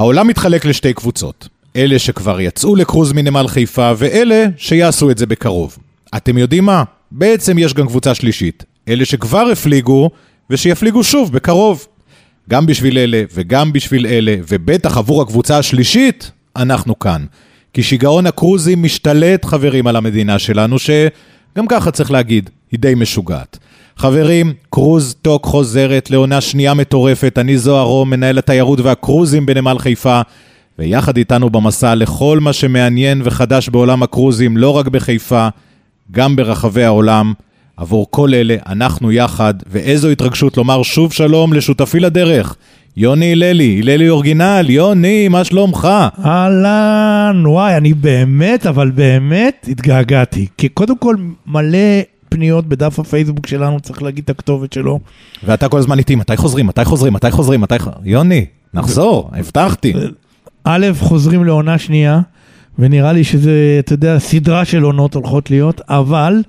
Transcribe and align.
העולם 0.00 0.26
מתחלק 0.28 0.64
לשתי 0.64 0.94
קבוצות. 0.94 1.48
אלה 1.76 1.98
שכבר 1.98 2.40
יצאו 2.40 2.76
לקרוז 2.76 3.12
מנמל 3.12 3.48
חיפה, 3.48 3.92
ואלה 3.96 4.46
שיעשו 4.56 5.10
את 5.10 5.18
זה 5.18 5.26
בקרוב. 5.26 5.78
אתם 6.16 6.38
יודעים 6.38 6.64
מה? 6.64 6.84
בעצם 7.10 7.58
יש 7.58 7.74
גם 7.74 7.86
קבוצה 7.86 8.14
שלישית. 8.14 8.64
אלה 8.88 9.04
שכבר 9.04 9.46
הפליגו, 9.52 10.10
ושיפליגו 10.50 11.04
שוב 11.04 11.32
בקרוב. 11.32 11.86
גם 12.50 12.66
בשביל 12.66 12.98
אלה 12.98 13.22
וגם 13.34 13.72
בשביל 13.72 14.06
אלה, 14.06 14.36
ובטח 14.48 14.96
עבור 14.96 15.22
הקבוצה 15.22 15.58
השלישית, 15.58 16.30
אנחנו 16.56 16.98
כאן. 16.98 17.24
כי 17.72 17.82
שיגעון 17.82 18.26
הקרוזים 18.26 18.82
משתלט, 18.82 19.44
חברים, 19.44 19.86
על 19.86 19.96
המדינה 19.96 20.38
שלנו, 20.38 20.78
שגם 20.78 21.66
ככה 21.68 21.90
צריך 21.90 22.10
להגיד, 22.10 22.50
היא 22.72 22.80
די 22.80 22.94
משוגעת. 22.94 23.58
חברים, 24.00 24.52
קרוז 24.70 25.14
טוק 25.22 25.46
חוזרת 25.46 26.10
לעונה 26.10 26.40
שנייה 26.40 26.74
מטורפת. 26.74 27.38
אני 27.38 27.58
זוהר 27.58 27.86
רום, 27.86 28.10
מנהל 28.10 28.38
התיירות 28.38 28.80
והקרוזים 28.80 29.46
בנמל 29.46 29.78
חיפה, 29.78 30.20
ויחד 30.78 31.16
איתנו 31.16 31.50
במסע 31.50 31.94
לכל 31.94 32.38
מה 32.40 32.52
שמעניין 32.52 33.20
וחדש 33.24 33.68
בעולם 33.68 34.02
הקרוזים, 34.02 34.56
לא 34.56 34.76
רק 34.76 34.88
בחיפה, 34.88 35.48
גם 36.12 36.36
ברחבי 36.36 36.84
העולם. 36.84 37.32
עבור 37.76 38.06
כל 38.10 38.34
אלה, 38.34 38.56
אנחנו 38.66 39.12
יחד, 39.12 39.54
ואיזו 39.66 40.08
התרגשות 40.08 40.56
לומר 40.56 40.82
שוב 40.82 41.12
שלום 41.12 41.52
לשותפי 41.52 42.00
לדרך, 42.00 42.56
יוני 42.96 43.32
הללי, 43.32 43.80
הללי 43.82 44.08
אורגינל, 44.08 44.66
יוני, 44.68 45.28
מה 45.28 45.44
שלומך? 45.44 45.88
אהלן, 46.24 47.42
וואי, 47.46 47.76
אני 47.76 47.94
באמת, 47.94 48.66
אבל 48.66 48.90
באמת 48.90 49.66
התגעגעתי. 49.70 50.46
כי 50.58 50.68
קודם 50.68 50.98
כל, 50.98 51.16
מלא 51.46 51.78
פניות 52.30 52.66
בדף 52.66 52.98
הפייסבוק 52.98 53.46
שלנו, 53.46 53.80
צריך 53.80 54.02
להגיד 54.02 54.24
את 54.24 54.30
הכתובת 54.30 54.72
שלו. 54.72 55.00
ואתה 55.44 55.68
כל 55.68 55.78
הזמן 55.78 55.98
איתי, 55.98 56.14
מתי 56.14 56.36
חוזרים, 56.36 56.66
מתי 56.66 56.84
חוזרים, 56.84 57.12
מתי 57.12 57.30
חוזרים, 57.30 57.60
מתי 57.60 57.78
חוזרים? 57.78 58.00
יוני, 58.04 58.46
נחזור, 58.74 59.30
הבטחתי. 59.32 59.92
א', 60.64 60.86
חוזרים 60.98 61.44
לעונה 61.44 61.78
שנייה, 61.78 62.20
ונראה 62.78 63.12
לי 63.12 63.24
שזה, 63.24 63.76
אתה 63.78 63.92
יודע, 63.92 64.18
סדרה 64.18 64.64
של 64.64 64.82
עונות 64.82 65.14
הולכות 65.14 65.50
להיות, 65.50 65.80
אבל 65.88 66.42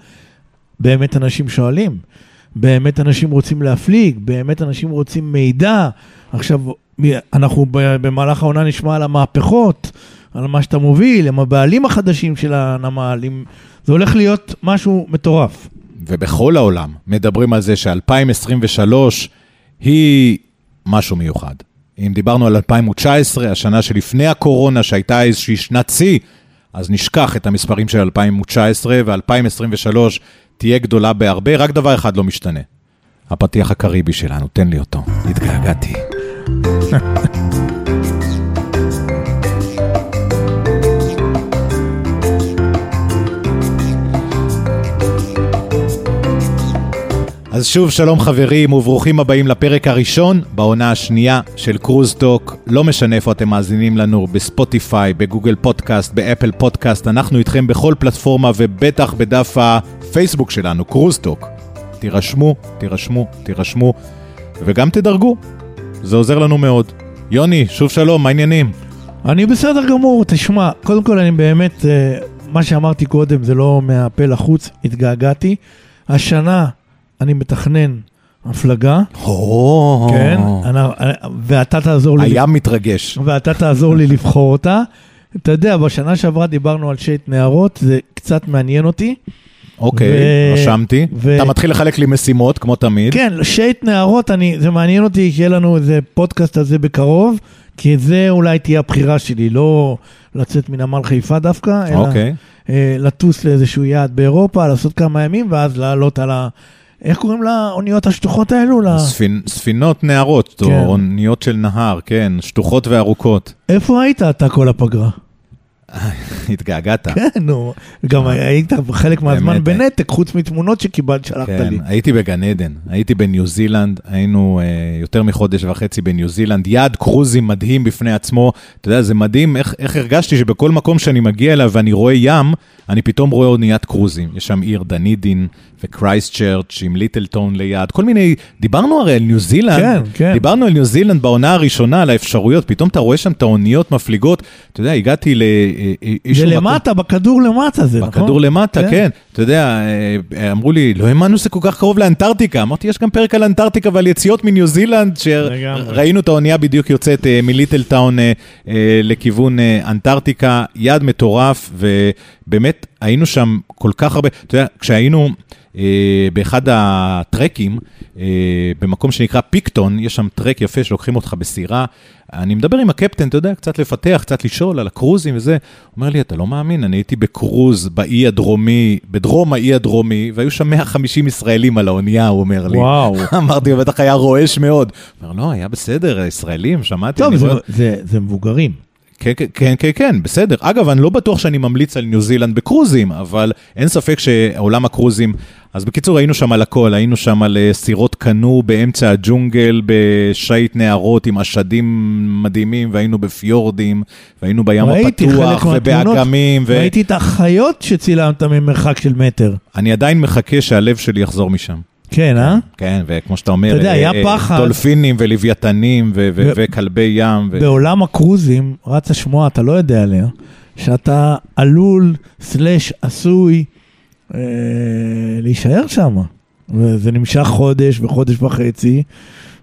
באמת 0.80 1.18
אנשים 1.18 1.50
שואלים, 1.50 1.98
באמת 2.56 3.00
אנשים 3.00 3.32
רוצים 3.32 3.62
להפליג, 3.62 4.18
באמת 4.20 4.62
אנשים 4.62 4.90
רוצים 4.90 5.32
מידע. 5.32 5.90
עכשיו, 6.34 6.62
אנחנו 7.34 7.66
במהלך 7.72 8.44
העונה 8.44 8.64
נשמע 8.64 8.96
על 8.96 9.04
המהפכות, 9.04 9.92
על 10.34 10.48
מה 10.48 10.62
שאתה 10.62 10.78
מוביל, 10.78 11.28
עם 11.28 11.40
הבעלים 11.40 11.86
החדשים 11.86 12.36
של 12.36 12.54
הנמל, 12.54 13.20
עם... 13.24 13.44
זה 13.86 13.92
הולך 13.94 14.16
להיות 14.16 14.56
משהו 14.64 15.08
מטורף. 15.10 15.68
ובכל 16.08 16.58
העולם 16.58 16.94
מדברים 17.08 17.54
על 17.54 17.62
זה 17.62 17.76
ש-2023 17.76 18.94
היא 19.80 20.38
משהו 20.86 21.16
מיוחד. 21.16 21.56
אם 22.00 22.12
דיברנו 22.16 22.48
על 22.48 22.56
2019, 22.56 23.52
השנה 23.52 23.82
שלפני 23.82 24.28
הקורונה, 24.28 24.84
שהייתה 24.84 25.24
איזושהי 25.24 25.58
שנת 25.58 25.90
שיא, 25.90 26.20
אז 26.74 26.90
נשכח 26.90 27.36
את 27.36 27.48
המספרים 27.48 27.88
של 27.88 28.00
2019, 28.00 29.02
ו-2023 29.06 29.98
תהיה 30.58 30.80
גדולה 30.80 31.14
בהרבה, 31.14 31.56
רק 31.56 31.72
דבר 31.72 31.96
אחד 31.96 32.18
לא 32.18 32.24
משתנה. 32.24 32.60
הפתיח 33.30 33.72
הקריבי 33.72 34.14
שלנו, 34.14 34.48
תן 34.54 34.68
לי 34.68 34.80
אותו. 34.80 35.04
התגעגעתי. 35.26 35.94
אז 47.54 47.68
שוב, 47.68 47.92
שלום 47.92 48.20
חברים, 48.20 48.74
וברוכים 48.74 49.20
הבאים 49.20 49.48
לפרק 49.48 49.88
הראשון 49.88 50.42
בעונה 50.56 50.92
השנייה 50.92 51.42
של 51.56 51.78
קרוזטוק. 51.78 52.56
לא 52.68 52.84
משנה 52.84 53.16
איפה 53.16 53.32
אתם 53.32 53.50
מאזינים 53.50 53.98
לנו, 53.98 54.28
בספוטיפיי, 54.28 55.14
בגוגל 55.14 55.56
פודקאסט, 55.56 56.14
באפל 56.14 56.52
פודקאסט, 56.52 57.08
אנחנו 57.08 57.38
איתכם 57.40 57.68
בכל 57.68 57.94
פלטפורמה 58.00 58.52
ובטח 58.58 59.14
בדף 59.14 59.58
הפייסבוק 59.58 60.52
שלנו, 60.52 60.86
קרוזטוק. 60.86 61.48
תירשמו, 62.00 62.56
תירשמו, 62.78 63.28
תירשמו, 63.44 63.94
וגם 64.66 64.90
תדרגו, 64.90 65.36
זה 66.04 66.16
עוזר 66.16 66.40
לנו 66.40 66.58
מאוד. 66.58 66.92
יוני, 67.32 67.66
שוב 67.70 67.90
שלום, 67.90 68.24
מה 68.24 68.30
העניינים? 68.30 68.72
אני 69.26 69.46
בסדר 69.46 69.82
גמור, 69.90 70.26
תשמע, 70.26 70.72
קודם 70.84 71.04
כל 71.04 71.20
אני 71.20 71.32
באמת, 71.32 71.86
אה, 71.86 72.18
מה 72.52 72.64
שאמרתי 72.64 73.06
קודם 73.06 73.44
זה 73.44 73.56
לא 73.56 73.82
מהפה 73.84 74.26
לחוץ, 74.26 74.70
התגעגעתי. 74.86 75.56
השנה 76.10 76.66
אני 77.22 77.34
מתכנן 77.34 77.96
הפלגה, 78.46 79.02
או, 79.26 80.08
כן, 80.12 80.40
אני- 80.64 80.80
ואתה 81.42 81.82
תעזור 81.82 82.20
לי, 82.20 82.26
היה 82.26 82.46
מתרגש. 82.46 83.18
ואתה 83.24 83.54
תעזור 83.54 83.96
לי 83.96 84.08
לבחור 84.08 84.52
אותה. 84.52 84.82
אתה 85.38 85.52
יודע, 85.52 85.78
בשנה 85.78 86.16
שעברה 86.16 86.48
דיברנו 86.48 86.90
על 86.90 86.98
שייט 86.98 87.22
נערות, 87.28 87.80
זה 87.82 88.00
קצת 88.14 88.48
מעניין 88.48 88.86
אותי. 88.86 89.16
אוקיי, 89.80 90.08
ו- 90.12 90.54
רשמתי. 90.54 91.08
ו- 91.14 91.36
אתה 91.36 91.46
מתחיל 91.46 91.72
לחלק 91.72 91.98
לי 91.98 92.06
משימות, 92.06 92.58
כמו 92.58 92.76
תמיד. 92.76 93.14
כן, 93.14 93.34
שייט 93.44 93.84
נערות, 93.84 94.32
אני, 94.32 94.56
זה 94.60 94.70
מעניין 94.72 95.04
אותי 95.04 95.32
שיהיה 95.32 95.50
לנו 95.50 95.78
איזה 95.78 96.00
פודקאסט 96.14 96.58
על 96.58 96.64
זה 96.64 96.80
בקרוב, 96.80 97.40
כי 97.78 97.98
זה 97.98 98.28
אולי 98.30 98.60
תהיה 98.60 98.80
הבחירה 98.80 99.20
שלי, 99.20 99.50
לא 99.50 99.98
לצאת 100.36 100.70
מנמל 100.70 101.04
חיפה 101.04 101.40
דווקא, 101.40 101.84
אלא 101.88 101.98
אוקיי. 102.08 102.34
אה, 102.70 102.96
לטוס 103.00 103.44
לאיזשהו 103.46 103.84
יעד 103.84 104.16
באירופה, 104.16 104.68
לעשות 104.68 104.94
כמה 104.94 105.24
ימים, 105.24 105.48
ואז 105.50 105.78
לעלות 105.78 106.20
על 106.20 106.32
ה... 106.32 106.48
איך 107.04 107.18
קוראים 107.18 107.44
לאוניות 107.44 108.08
השטוחות 108.08 108.52
האלו? 108.52 108.82
ל... 108.82 109.00
ספינ... 109.00 109.42
ספינות 109.48 110.04
נערות, 110.04 110.56
כן. 110.58 110.66
או 110.66 110.86
אוניות 110.86 111.42
של 111.42 111.56
נהר, 111.56 112.00
כן, 112.06 112.34
שטוחות 112.40 112.88
וארוכות. 112.88 113.54
איפה 113.70 114.02
היית 114.02 114.22
אתה 114.22 114.50
כל 114.50 114.70
הפגרה? 114.70 115.10
התגעגעת. 116.54 117.08
כן, 117.08 117.30
נו. 117.42 117.74
גם 118.06 118.28
היית 118.28 118.74
חלק 118.92 119.22
מהזמן 119.22 119.54
אה. 119.54 119.60
בנתק, 119.60 120.12
חוץ 120.12 120.36
מתמונות 120.36 120.82
שקיבלת, 120.82 121.26
שלחת 121.26 121.48
כן, 121.48 121.68
לי. 121.70 121.80
הייתי 121.86 122.14
בגן 122.14 122.44
עדן, 122.44 122.72
הייתי 122.90 123.16
בניו 123.16 123.48
זילנד, 123.48 124.00
היינו 124.08 124.60
אה, 124.64 125.00
יותר 125.02 125.24
מחודש 125.24 125.64
וחצי 125.64 126.02
בניו 126.02 126.30
זילנד, 126.30 126.68
יעד 126.68 126.96
קרוזים 126.96 127.48
מדהים 127.48 127.84
בפני 127.84 128.14
עצמו. 128.14 128.54
אתה 128.82 128.90
יודע, 128.90 129.02
זה 129.02 129.14
מדהים 129.14 129.58
איך, 129.58 129.76
איך 129.80 129.96
הרגשתי 129.96 130.38
שבכל 130.38 130.72
מקום 130.72 131.00
שאני 131.00 131.20
מגיע 131.20 131.54
אליו 131.54 131.70
ואני 131.74 131.94
רואה 131.94 132.14
ים, 132.14 132.54
אני 132.90 133.02
פתאום 133.02 133.30
רואה 133.30 133.48
אוניית 133.48 133.86
קרוזים. 133.86 134.30
יש 134.36 134.48
שם 134.48 134.62
עיר 134.62 134.84
דנידין 134.84 135.48
וקרייסט 135.84 136.36
צ'רץ' 136.36 136.80
עם 136.82 136.96
ליטלטון 136.96 137.56
ליד, 137.56 137.92
כל 137.92 138.04
מיני, 138.04 138.36
דיברנו 138.60 139.00
הרי 139.02 139.14
על 139.14 139.22
ניו 139.22 139.40
זילנד, 139.40 139.80
כן, 139.80 140.02
כן. 140.14 140.34
דיברנו 140.34 140.66
על 140.66 140.74
ניו 140.74 140.86
זילנד 140.86 141.22
בעונה 141.22 141.54
הראשונה, 141.54 142.02
על 142.02 142.10
האפשרויות, 142.10 142.68
פתאום 142.68 142.90
אתה 142.90 143.00
רואה 143.00 143.18
שם 143.18 143.32
את 143.32 143.42
האוניות 143.42 143.92
מפליגות. 143.92 144.44
אתה 144.74 144.82
יודע, 144.82 144.92
הגעתי 144.92 145.36
ל... 145.36 145.42
אה, 145.42 145.48
אה, 145.48 145.94
זה 146.10 146.16
איזשהו 146.26 146.48
מקום- 146.50 146.58
למטה, 146.58 146.94
בכדור 146.94 147.42
למטה 147.42 147.86
זה, 147.88 148.00
נכון? 148.00 148.10
בכדור 148.12 148.42
למטה, 148.42 148.82
כן. 148.84 148.90
כן. 148.90 149.10
אתה 149.34 149.42
יודע, 149.42 149.82
אה, 150.36 150.52
אמרו 150.52 150.72
לי, 150.72 150.94
לא 150.94 151.08
האמנו 151.08 151.38
שזה 151.38 151.50
כל 151.50 151.60
כך 151.62 151.78
קרוב 151.78 152.00
לאנטארקטיקה. 152.00 152.62
אמרתי, 152.62 152.88
יש 152.88 152.98
גם 152.98 153.10
פרק 153.10 153.36
על 153.36 153.44
אנטארקטיקה 153.44 153.90
ועל 153.94 154.08
יציאות 154.08 154.44
מניו 154.44 154.68
זילנד. 154.68 155.18
שראינו 155.18 156.20
את 156.20 156.28
האונייה 156.28 156.58
בדיוק 156.58 156.90
יוצאת 156.90 157.28
אה, 157.28 157.40
מליטל 157.44 157.84
טאון 157.84 158.20
אה, 158.20 158.34
לכיוון 159.04 159.58
אנטארקטיקה, 159.86 160.66
יעד 160.76 161.04
מטורף, 161.04 161.72
ובאמת 161.74 162.86
היינו 163.02 163.26
שם 163.26 163.58
כל 163.68 163.92
כך 163.98 164.16
הרבה, 164.16 164.30
אתה 164.48 164.56
יודע, 164.56 164.68
כשהיינו... 164.80 165.30
אה, 165.78 166.28
באחד 166.34 166.62
הטרקים, 166.68 167.80
אה, 168.20 168.72
במקום 168.82 169.12
שנקרא 169.12 169.42
פיקטון, 169.50 170.00
יש 170.00 170.16
שם 170.16 170.28
טרק 170.36 170.62
יפה 170.62 170.84
שלוקחים 170.84 171.16
אותך 171.16 171.36
בסירה. 171.40 171.86
אני 172.34 172.56
מדבר 172.56 172.78
עם 172.78 172.90
הקפטן, 172.90 173.28
אתה 173.28 173.38
יודע, 173.38 173.56
קצת 173.56 173.80
לפתח, 173.80 174.20
קצת 174.22 174.46
לשאול 174.46 174.80
על 174.80 174.88
הקרוזים 174.88 175.36
וזה. 175.36 175.52
הוא 175.52 175.60
אומר 175.98 176.10
לי, 176.10 176.22
אתה 176.22 176.36
לא 176.36 176.48
מאמין, 176.48 176.84
אני 176.84 176.98
הייתי 176.98 177.16
בקרוז 177.16 177.90
באי 177.90 178.28
הדרומי, 178.28 179.00
בדרום 179.22 179.54
האי 179.54 179.74
הדרומי, 179.74 180.32
והיו 180.36 180.52
שם 180.52 180.70
150 180.70 181.28
ישראלים 181.28 181.78
על 181.78 181.88
האונייה, 181.88 182.28
הוא 182.28 182.40
אומר 182.40 182.68
לי. 182.68 182.78
וואו. 182.78 183.16
אמרתי, 183.38 183.76
בטח 183.76 184.00
היה 184.00 184.14
רועש 184.14 184.58
מאוד. 184.58 184.92
הוא 185.22 185.30
אומר, 185.30 185.44
לא, 185.46 185.52
היה 185.52 185.68
בסדר, 185.68 186.26
ישראלים, 186.26 186.84
שמעתי. 186.84 187.22
טוב, 187.24 187.36
זה- 187.36 187.48
רואה- 187.48 187.60
זה- 187.68 187.96
זה 188.04 188.20
מבוגרים. 188.20 188.72
כן, 189.20 189.32
כן, 189.38 189.46
כן, 189.54 189.74
כן, 189.80 189.90
כן, 189.96 190.16
בסדר. 190.24 190.56
אגב, 190.60 190.90
אני 190.90 191.02
לא 191.02 191.10
בטוח 191.10 191.40
שאני 191.40 191.58
ממליץ 191.58 191.98
על 191.98 192.06
ניו 192.06 192.22
זילנד 192.22 192.56
בקרוזים, 192.56 193.12
אבל 193.12 193.52
אין 193.76 193.88
ספק 193.88 194.20
שעולם 194.20 194.86
הקרוזים... 194.86 195.34
אז 195.74 195.86
בקיצור, 195.86 196.18
היינו 196.18 196.34
שם 196.34 196.52
על 196.52 196.62
הכל, 196.62 196.94
היינו 196.94 197.18
שם 197.18 197.44
על 197.44 197.58
אה, 197.58 197.70
סירות 197.74 198.16
קנו 198.16 198.64
באמצע 198.66 199.10
הג'ונגל, 199.10 199.82
בשייט 199.86 200.76
נהרות 200.76 201.28
עם 201.28 201.38
אשדים 201.38 202.44
מדהימים, 202.44 202.90
והיינו 202.92 203.18
בפיורדים, 203.18 204.04
והיינו 204.42 204.64
בים 204.66 204.86
הפתוח, 204.90 205.66
ובאגמים, 205.76 206.64
ו... 206.68 206.78
ראיתי 206.78 207.02
את 207.02 207.12
החיות 207.12 207.82
שצילמת 207.82 208.44
ממרחק 208.44 209.00
של 209.02 209.14
מטר. 209.14 209.56
אני 209.76 209.92
עדיין 209.92 210.20
מחכה 210.20 210.62
שהלב 210.62 210.96
שלי 210.96 211.22
יחזור 211.22 211.50
משם. 211.50 211.78
כן, 212.10 212.38
אה? 212.38 212.58
כן, 212.78 213.04
וכמו 213.08 213.38
שאתה 213.38 213.52
אומר, 213.52 213.70
אתה 213.70 213.78
יודע, 213.78 213.90
אה, 213.90 213.94
היה 213.94 214.12
אה, 214.12 214.24
פחד. 214.24 214.58
דולפינים 214.58 215.16
ולוויתנים 215.20 216.12
ו- 216.16 216.30
ו- 216.36 216.48
ו- 216.48 216.52
וכלבי 216.56 217.14
ים. 217.16 217.50
בעולם 217.50 218.04
הקרוזים, 218.04 218.76
רצה 218.88 219.14
שמועה, 219.14 219.48
אתה 219.48 219.62
לא 219.62 219.72
יודע 219.72 220.04
עליה, 220.04 220.26
שאתה 220.76 221.36
עלול, 221.56 222.16
סלש 222.42 222.94
עשוי, 223.02 223.64
להישאר 225.42 225.88
שם. 225.88 226.18
וזה 226.74 227.12
נמשך 227.12 227.44
חודש 227.44 228.00
וחודש 228.00 228.36
וחצי, 228.42 229.04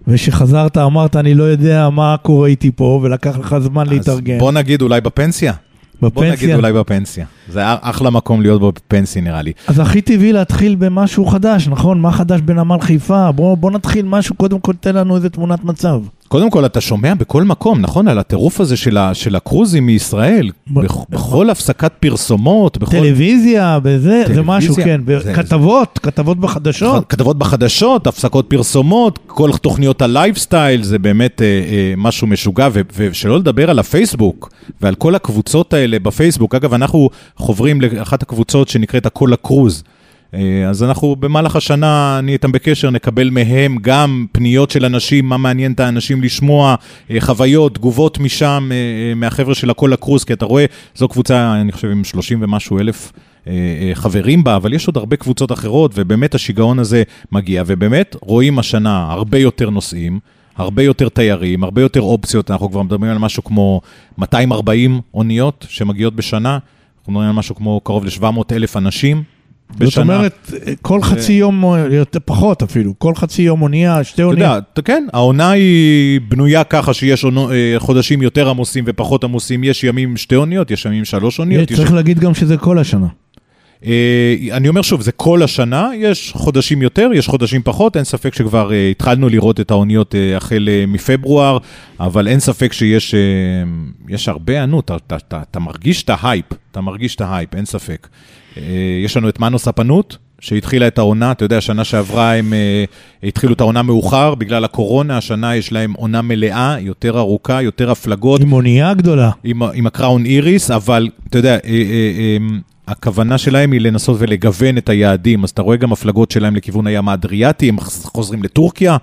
ושחזרת 0.07 0.77
אמרת, 0.77 1.15
אני 1.15 1.33
לא 1.33 1.43
יודע 1.43 1.89
מה 1.89 2.15
קורה 2.21 2.47
איתי 2.47 2.71
פה, 2.75 2.99
ולקח 3.03 3.37
לך 3.37 3.55
זמן 3.59 3.81
אז 3.87 3.91
להתארגן. 3.91 4.39
בוא 4.39 4.51
נגיד 4.51 4.81
אולי 4.81 5.01
בפנסיה. 5.01 5.53
בוא 6.01 6.09
נגיד 6.09 6.33
בפנסיה. 6.33 6.55
אולי 6.55 6.73
בפנסיה. 6.73 7.25
זה 7.49 7.61
אחלה 7.65 8.09
מקום 8.09 8.41
להיות 8.41 8.61
בו 8.61 8.71
בפנסיה 8.71 9.21
נראה 9.21 9.41
לי. 9.41 9.51
אז 9.67 9.79
הכי 9.79 10.01
טבעי 10.01 10.33
להתחיל 10.33 10.75
במשהו 10.75 11.25
חדש, 11.25 11.67
נכון? 11.67 12.01
מה 12.01 12.11
חדש 12.11 12.41
בנמל 12.41 12.79
חיפה? 12.81 13.31
בוא, 13.31 13.57
בוא 13.57 13.71
נתחיל 13.71 14.05
משהו, 14.05 14.35
קודם 14.35 14.59
כל 14.59 14.73
תן 14.79 14.95
לנו 14.95 15.15
איזה 15.15 15.29
תמונת 15.29 15.63
מצב. 15.63 16.01
קודם 16.29 16.49
כל, 16.49 16.65
אתה 16.65 16.81
שומע 16.81 17.13
בכל 17.13 17.43
מקום, 17.43 17.79
נכון? 17.81 18.07
על 18.07 18.19
הטירוף 18.19 18.61
הזה 18.61 18.77
של, 18.77 18.97
ה, 18.97 19.13
של 19.13 19.35
הקרוזים 19.35 19.85
מישראל. 19.85 20.49
ב- 20.73 20.79
בכ, 20.79 20.95
בכל 21.09 21.49
הפסקת 21.49 21.91
פרסומות, 21.99 22.77
בכל... 22.77 22.91
טלוויזיה, 22.91 23.79
וזה, 23.83 24.23
זה 24.33 24.41
משהו, 24.41 24.75
טלוויזיה, 24.75 24.97
כן. 24.97 25.23
זה- 25.23 25.33
כתבות, 25.33 25.99
כתבות 26.03 26.39
בחדשות. 26.39 27.05
כתבות 27.09 27.37
בחדשות, 27.37 28.07
הפסקות 28.07 28.45
פרסומות, 28.49 29.19
כל 29.27 29.49
תוכניות 29.61 30.01
הלייפסטייל, 30.01 30.83
זה 30.83 30.99
באמת 30.99 31.41
אה, 31.41 31.45
אה, 31.47 31.93
משהו 31.97 32.27
משוגע, 32.27 32.67
ו- 32.73 32.81
ושלא 32.95 33.39
לדבר 33.39 33.69
על 33.69 33.79
הפייסבוק 33.79 34.49
ועל 34.81 34.95
כל 34.95 35.15
הקבוצות 35.15 35.73
האלה 35.73 35.99
בפייסבוק. 35.99 36.55
אגב, 36.55 36.73
אנחנו 36.73 37.09
חוברים 37.37 37.81
לאחת 37.81 38.21
הקבוצות 38.23 38.69
שנקראת 38.69 39.05
הכל 39.05 39.33
הקרוז. 39.33 39.83
אה, 40.33 40.69
אז 40.69 40.83
אנחנו 40.83 41.15
במהלך 41.15 41.55
השנה 41.55 42.19
נהיה 42.23 42.33
איתם 42.33 42.51
בקשר, 42.51 42.89
נקבל 42.89 43.29
מהם 43.29 43.77
גם 43.81 44.25
פניות 44.31 44.71
של 44.71 44.85
אנשים, 44.85 45.29
מה 45.29 45.37
מעניין 45.37 45.71
את 45.71 45.79
האנשים 45.79 46.21
לשמוע, 46.21 46.75
אה, 47.11 47.21
חוויות, 47.21 47.75
תגובות 47.75 48.19
משם, 48.19 48.69
אה, 48.71 49.15
מהחבר'ה 49.15 49.55
של 49.55 49.69
הכל 49.69 49.93
הקרוז, 49.93 50.23
כי 50.23 50.33
אתה 50.33 50.45
רואה, 50.45 50.65
זו 50.95 51.07
קבוצה, 51.07 51.61
אני 51.61 51.71
חושב, 51.71 51.87
עם 51.87 52.03
30 52.03 52.39
ומשהו 52.41 52.79
אלף 52.79 53.11
חברים 53.93 54.43
בה, 54.43 54.55
אבל 54.55 54.73
יש 54.73 54.87
עוד 54.87 54.97
הרבה 54.97 55.15
קבוצות 55.15 55.51
אחרות, 55.51 55.91
ובאמת 55.95 56.35
השיגעון 56.35 56.79
הזה 56.79 57.03
מגיע, 57.31 57.63
ובאמת 57.65 58.15
רואים 58.21 58.59
השנה 58.59 59.07
הרבה 59.11 59.37
יותר 59.37 59.69
נוסעים. 59.69 60.19
הרבה 60.57 60.83
יותר 60.83 61.09
תיירים, 61.09 61.63
הרבה 61.63 61.81
יותר 61.81 62.01
אופציות, 62.01 62.51
אנחנו 62.51 62.71
כבר 62.71 62.81
מדברים 62.81 63.11
על 63.11 63.17
משהו 63.17 63.43
כמו 63.43 63.81
240 64.17 65.01
אוניות 65.13 65.65
שמגיעות 65.69 66.15
בשנה, 66.15 66.57
אנחנו 66.99 67.13
מדברים 67.13 67.29
על 67.29 67.35
משהו 67.35 67.55
כמו 67.55 67.81
קרוב 67.83 68.05
ל-700 68.05 68.55
אלף 68.55 68.77
אנשים 68.77 69.23
בשנה. 69.77 69.87
זאת 69.89 69.97
אומרת, 69.97 70.51
כל 70.81 71.01
חצי 71.01 71.33
יום, 71.33 71.63
או 71.63 71.77
יותר 71.77 72.19
פחות 72.25 72.63
אפילו, 72.63 72.93
כל 72.97 73.15
חצי 73.15 73.41
יום 73.41 73.61
אונייה, 73.61 74.03
שתי 74.03 74.13
אתה 74.15 74.23
אוניות. 74.23 74.39
יודע, 74.47 74.59
אתה- 74.73 74.81
כן, 74.81 75.05
העונה 75.13 75.51
היא 75.51 76.21
בנויה 76.27 76.63
ככה 76.63 76.93
שיש 76.93 77.25
אה, 77.25 77.29
חודשים 77.77 78.21
יותר 78.21 78.49
עמוסים 78.49 78.83
ופחות 78.87 79.23
עמוסים, 79.23 79.63
יש 79.63 79.83
ימים 79.83 80.17
שתי 80.17 80.35
אוניות, 80.35 80.71
יש 80.71 80.85
ימים 80.85 81.05
שלוש 81.05 81.39
אוניות. 81.39 81.71
צריך 81.71 81.93
להגיד 81.93 82.19
גם 82.19 82.33
שזה 82.33 82.57
כל 82.57 82.77
השנה. 82.79 83.07
אה, 83.85 84.35
אני 84.51 84.69
אומר 84.69 84.81
שוב, 84.81 85.01
זה 85.01 85.11
כל 85.11 85.43
השנה, 85.43 85.89
יש 85.95 86.31
חודשים 86.35 86.81
יותר, 86.81 87.09
יש 87.13 87.27
חודשים 87.27 87.61
פחות, 87.63 87.95
אין 87.97 88.05
ספק 88.05 88.33
שכבר 88.35 88.71
אה, 88.73 88.89
התחלנו 88.89 89.29
לראות 89.29 89.59
את 89.59 89.71
האוניות 89.71 90.15
אה, 90.15 90.37
החל 90.37 90.69
אה, 90.71 90.85
מפברואר, 90.87 91.57
אבל 91.99 92.27
אין 92.27 92.39
ספק 92.39 92.73
שיש 92.73 93.13
אה, 93.15 93.19
יש 94.09 94.27
הרבה 94.29 94.53
אתה, 94.79 94.95
אתה, 94.95 95.15
אתה, 95.17 95.41
אתה 95.51 95.59
מרגיש 95.59 96.03
את 96.03 96.09
ההייפ, 96.09 96.45
אתה 96.71 96.81
מרגיש 96.81 97.15
את 97.15 97.21
ההייפ, 97.21 97.55
אין 97.55 97.65
ספק. 97.65 98.07
אה, 98.59 99.03
יש 99.05 99.17
לנו 99.17 99.29
את 99.29 99.39
מנו 99.39 99.59
ספנות, 99.59 100.17
שהתחילה 100.39 100.87
את 100.87 100.97
העונה, 100.97 101.31
אתה 101.31 101.45
יודע, 101.45 101.61
שנה 101.61 101.83
שעברה 101.83 102.35
הם 102.35 102.53
אה, 102.53 102.83
התחילו 103.23 103.53
את 103.53 103.61
העונה 103.61 103.81
מאוחר, 103.81 104.35
בגלל 104.35 104.65
הקורונה, 104.65 105.17
השנה 105.17 105.55
יש 105.55 105.71
להם 105.71 105.93
עונה 105.93 106.21
מלאה, 106.21 106.75
יותר 106.79 107.19
ארוכה, 107.19 107.61
יותר 107.61 107.91
הפלגות. 107.91 108.41
עם 108.41 108.53
אונייה 108.53 108.93
גדולה. 108.93 109.31
עם, 109.43 109.63
עם 109.63 109.87
הקראון 109.87 110.25
איריס, 110.25 110.71
אבל 110.71 111.09
אתה 111.29 111.37
יודע, 111.37 111.57
אה, 111.65 112.37
הכוונה 112.87 113.37
שלהם 113.37 113.71
היא 113.71 113.81
לנסות 113.81 114.15
ולגוון 114.19 114.77
את 114.77 114.89
היעדים, 114.89 115.43
אז 115.43 115.49
אתה 115.49 115.61
רואה 115.61 115.77
גם 115.77 115.91
הפלגות 115.91 116.31
שלהם 116.31 116.55
לכיוון 116.55 116.87
הים 116.87 117.09
האדריאטי, 117.09 117.69
הם 117.69 117.79
חוזרים 118.03 118.43
לטורקיה, 118.43 118.97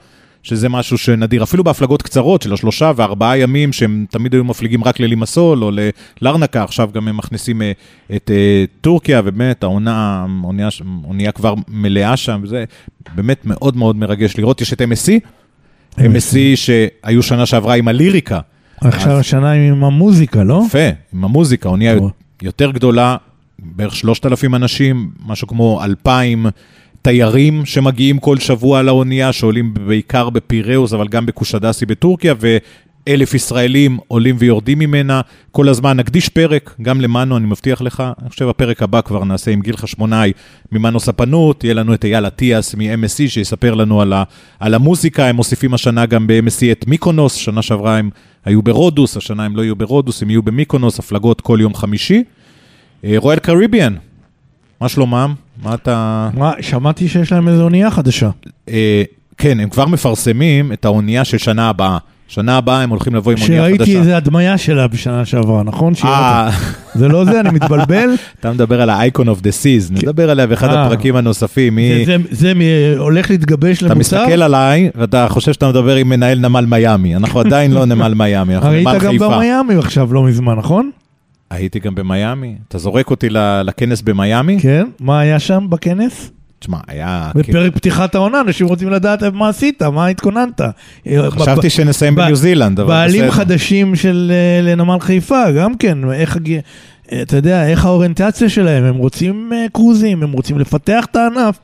שזה 0.46 0.68
משהו 0.68 0.98
שנדיר, 0.98 1.42
אפילו 1.42 1.64
בהפלגות 1.64 2.02
קצרות 2.02 2.42
של 2.42 2.52
השלושה 2.52 2.92
וארבעה 2.96 3.38
ימים, 3.38 3.72
שהם 3.72 4.06
תמיד 4.10 4.34
היו 4.34 4.44
מפליגים 4.44 4.84
רק 4.84 5.00
ללימסול 5.00 5.64
או 5.64 5.70
ללרנקה, 6.22 6.62
עכשיו 6.62 6.90
גם 6.94 7.08
הם 7.08 7.16
מכניסים 7.16 7.62
אה, 7.62 7.72
את 8.16 8.30
אה, 8.30 8.64
טורקיה, 8.80 9.20
ובאמת 9.24 9.62
העונה, 9.62 10.26
אונייה, 10.44 10.68
אונייה 11.04 11.32
כבר 11.32 11.54
מלאה 11.68 12.16
שם, 12.16 12.40
וזה 12.42 12.64
באמת 13.14 13.40
מאוד 13.44 13.76
מאוד 13.76 13.96
מרגש 13.96 14.36
לראות. 14.36 14.60
יש 14.60 14.72
את 14.72 14.80
MSC, 14.80 15.10
MSC 15.98 16.36
שהיו 16.54 17.22
שנה 17.22 17.46
שעברה 17.46 17.74
עם 17.74 17.88
הליריקה. 17.88 18.40
עכשיו 18.80 19.18
השנה 19.18 19.52
עם 19.52 19.84
המוזיקה, 19.84 20.44
לא? 20.44 20.62
יפה, 20.66 20.88
עם 21.14 21.24
המוזיקה, 21.24 21.68
אונייה. 21.68 21.94
יותר 22.42 22.70
גדולה, 22.70 23.16
בערך 23.58 23.96
3,000 23.96 24.54
אנשים, 24.54 25.10
משהו 25.26 25.48
כמו 25.48 25.80
2,000 25.84 26.46
תיירים 27.06 27.64
שמגיעים 27.64 28.18
כל 28.18 28.38
שבוע 28.38 28.82
לאונייה, 28.82 29.32
שעולים 29.32 29.74
בעיקר 29.74 30.30
בפיראוס, 30.30 30.92
אבל 30.92 31.08
גם 31.08 31.26
בקושדסי 31.26 31.86
בטורקיה, 31.86 32.34
ואלף 32.40 33.34
ישראלים 33.34 33.98
עולים 34.08 34.36
ויורדים 34.38 34.78
ממנה. 34.78 35.20
כל 35.50 35.68
הזמן 35.68 35.96
נקדיש 35.96 36.28
פרק, 36.28 36.74
גם 36.82 37.00
למנו, 37.00 37.36
אני 37.36 37.46
מבטיח 37.46 37.80
לך. 37.80 38.02
אני 38.22 38.30
חושב 38.30 38.48
הפרק 38.48 38.82
הבא 38.82 39.00
כבר 39.00 39.24
נעשה 39.24 39.50
עם 39.50 39.60
גיל 39.60 39.76
חשמונאי 39.76 40.32
ממנו 40.72 41.00
ספנות, 41.00 41.64
יהיה 41.64 41.74
לנו 41.74 41.94
את 41.94 42.04
אייל 42.04 42.26
אטיאס 42.26 42.74
מ-MSC 42.74 43.28
שיספר 43.28 43.74
לנו 43.74 44.00
על, 44.00 44.12
ה, 44.12 44.22
על 44.60 44.74
המוזיקה, 44.74 45.26
הם 45.26 45.36
מוסיפים 45.36 45.74
השנה 45.74 46.06
גם 46.06 46.26
ב-MSC 46.26 46.72
את 46.72 46.84
מיקונוס, 46.86 47.34
שנה 47.34 47.62
שעברה 47.62 47.96
הם 47.96 48.10
היו 48.44 48.62
ברודוס, 48.62 49.16
השנה 49.16 49.44
הם 49.44 49.56
לא 49.56 49.62
יהיו 49.62 49.76
ברודוס, 49.76 50.22
הם 50.22 50.30
יהיו 50.30 50.42
במיקונוס, 50.42 50.98
הפלגות 50.98 51.40
כל 51.40 51.58
יום 51.60 51.74
חמישי. 51.74 52.24
רויאל 53.04 53.38
קריביאן, 53.38 53.94
מה 54.80 54.88
שלומם? 54.88 55.45
מה 55.64 55.74
אתה... 55.74 56.28
מה, 56.36 56.52
שמעתי 56.60 57.08
שיש 57.08 57.32
להם 57.32 57.48
איזו 57.48 57.62
אונייה 57.62 57.90
חדשה. 57.90 58.30
אה, 58.68 59.02
כן, 59.38 59.60
הם 59.60 59.68
כבר 59.68 59.86
מפרסמים 59.86 60.72
את 60.72 60.84
האונייה 60.84 61.24
של 61.24 61.38
שנה 61.38 61.68
הבאה. 61.68 61.98
שנה 62.28 62.56
הבאה 62.56 62.82
הם 62.82 62.90
הולכים 62.90 63.14
לבוא 63.14 63.32
עם 63.32 63.38
אונייה 63.42 63.62
חדשה. 63.62 63.74
שראיתי 63.76 63.98
איזה 63.98 64.16
הדמיה 64.16 64.58
שלה 64.58 64.86
בשנה 64.88 65.24
שעברה, 65.24 65.62
נכון? 65.62 65.92
אה, 66.04 66.50
זה 66.94 67.08
לא 67.08 67.24
זה, 67.24 67.40
אני 67.40 67.50
מתבלבל. 67.50 68.08
אתה 68.40 68.52
מדבר 68.52 68.80
על 68.82 68.90
ה-Icon 68.90 69.22
of 69.24 69.40
the 69.42 69.50
Seas, 69.62 69.92
נדבר 69.92 70.30
עליה 70.30 70.46
באחד 70.46 70.68
אה. 70.68 70.86
הפרקים 70.86 71.16
הנוספים. 71.16 71.78
זה- 72.30 72.52
הולך 72.98 73.30
להתגבש 73.30 73.78
אתה 73.78 73.86
למוצר? 73.86 74.20
מסתכל 74.24 74.42
עליי, 74.42 74.90
ואתה 74.94 75.26
חושב 75.28 75.52
שאתה 75.52 75.68
מדבר 75.68 75.96
עם 75.96 76.08
מנהל 76.08 76.38
נמל 76.38 76.66
מיאמי. 76.66 77.16
אנחנו 77.16 77.40
עדיין 77.40 77.72
לא 77.72 77.84
נמל 77.84 78.14
מיאמי, 78.14 78.54
אנחנו 78.56 78.68
נמל 78.72 78.88
היית 78.88 79.02
גם 79.02 79.10
חיפה. 79.10 79.28
במיאמי 79.28 79.74
עכשיו 79.74 80.14
לא 80.14 80.22
מזמן, 80.22 80.54
נכון? 80.54 80.90
הייתי 81.50 81.78
גם 81.78 81.94
במיאמי. 81.94 82.54
אתה 82.68 82.78
זורק 82.78 83.10
אותי 83.10 83.28
לכנס 83.64 84.02
במיאמי? 84.02 84.58
כן. 84.60 84.86
מה 85.00 85.20
היה 85.20 85.38
שם 85.38 85.66
בכנס? 85.68 86.30
תשמע, 86.58 86.78
היה... 86.86 87.30
בפרק 87.34 87.74
פתיחת 87.74 88.14
העונה, 88.14 88.40
אנשים 88.40 88.66
רוצים 88.66 88.90
לדעת 88.90 89.22
מה 89.22 89.48
עשית, 89.48 89.82
מה 89.82 90.06
התכוננת. 90.06 90.60
חשבתי 91.30 91.70
שנסיים 91.70 92.14
בניו 92.14 92.36
זילנד, 92.36 92.80
אבל 92.80 92.88
בעלים 92.88 93.20
בסדר. 93.22 93.30
חדשים 93.32 93.96
של 93.96 94.32
אה, 94.34 94.62
לנמל 94.62 95.00
חיפה, 95.00 95.50
גם 95.58 95.76
כן, 95.76 96.10
איך, 96.12 96.36
הג- 96.36 96.60
אה, 97.12 97.22
אתה 97.22 97.36
יודע, 97.36 97.66
איך 97.68 97.84
האוריינטציה 97.84 98.48
שלהם, 98.48 98.84
הם 98.84 98.96
רוצים 98.96 99.50
אה, 99.54 99.66
קרוזים, 99.72 100.22
הם 100.22 100.32
רוצים 100.32 100.58
לפתח 100.58 101.04
את 101.10 101.16
הענף. 101.16 101.58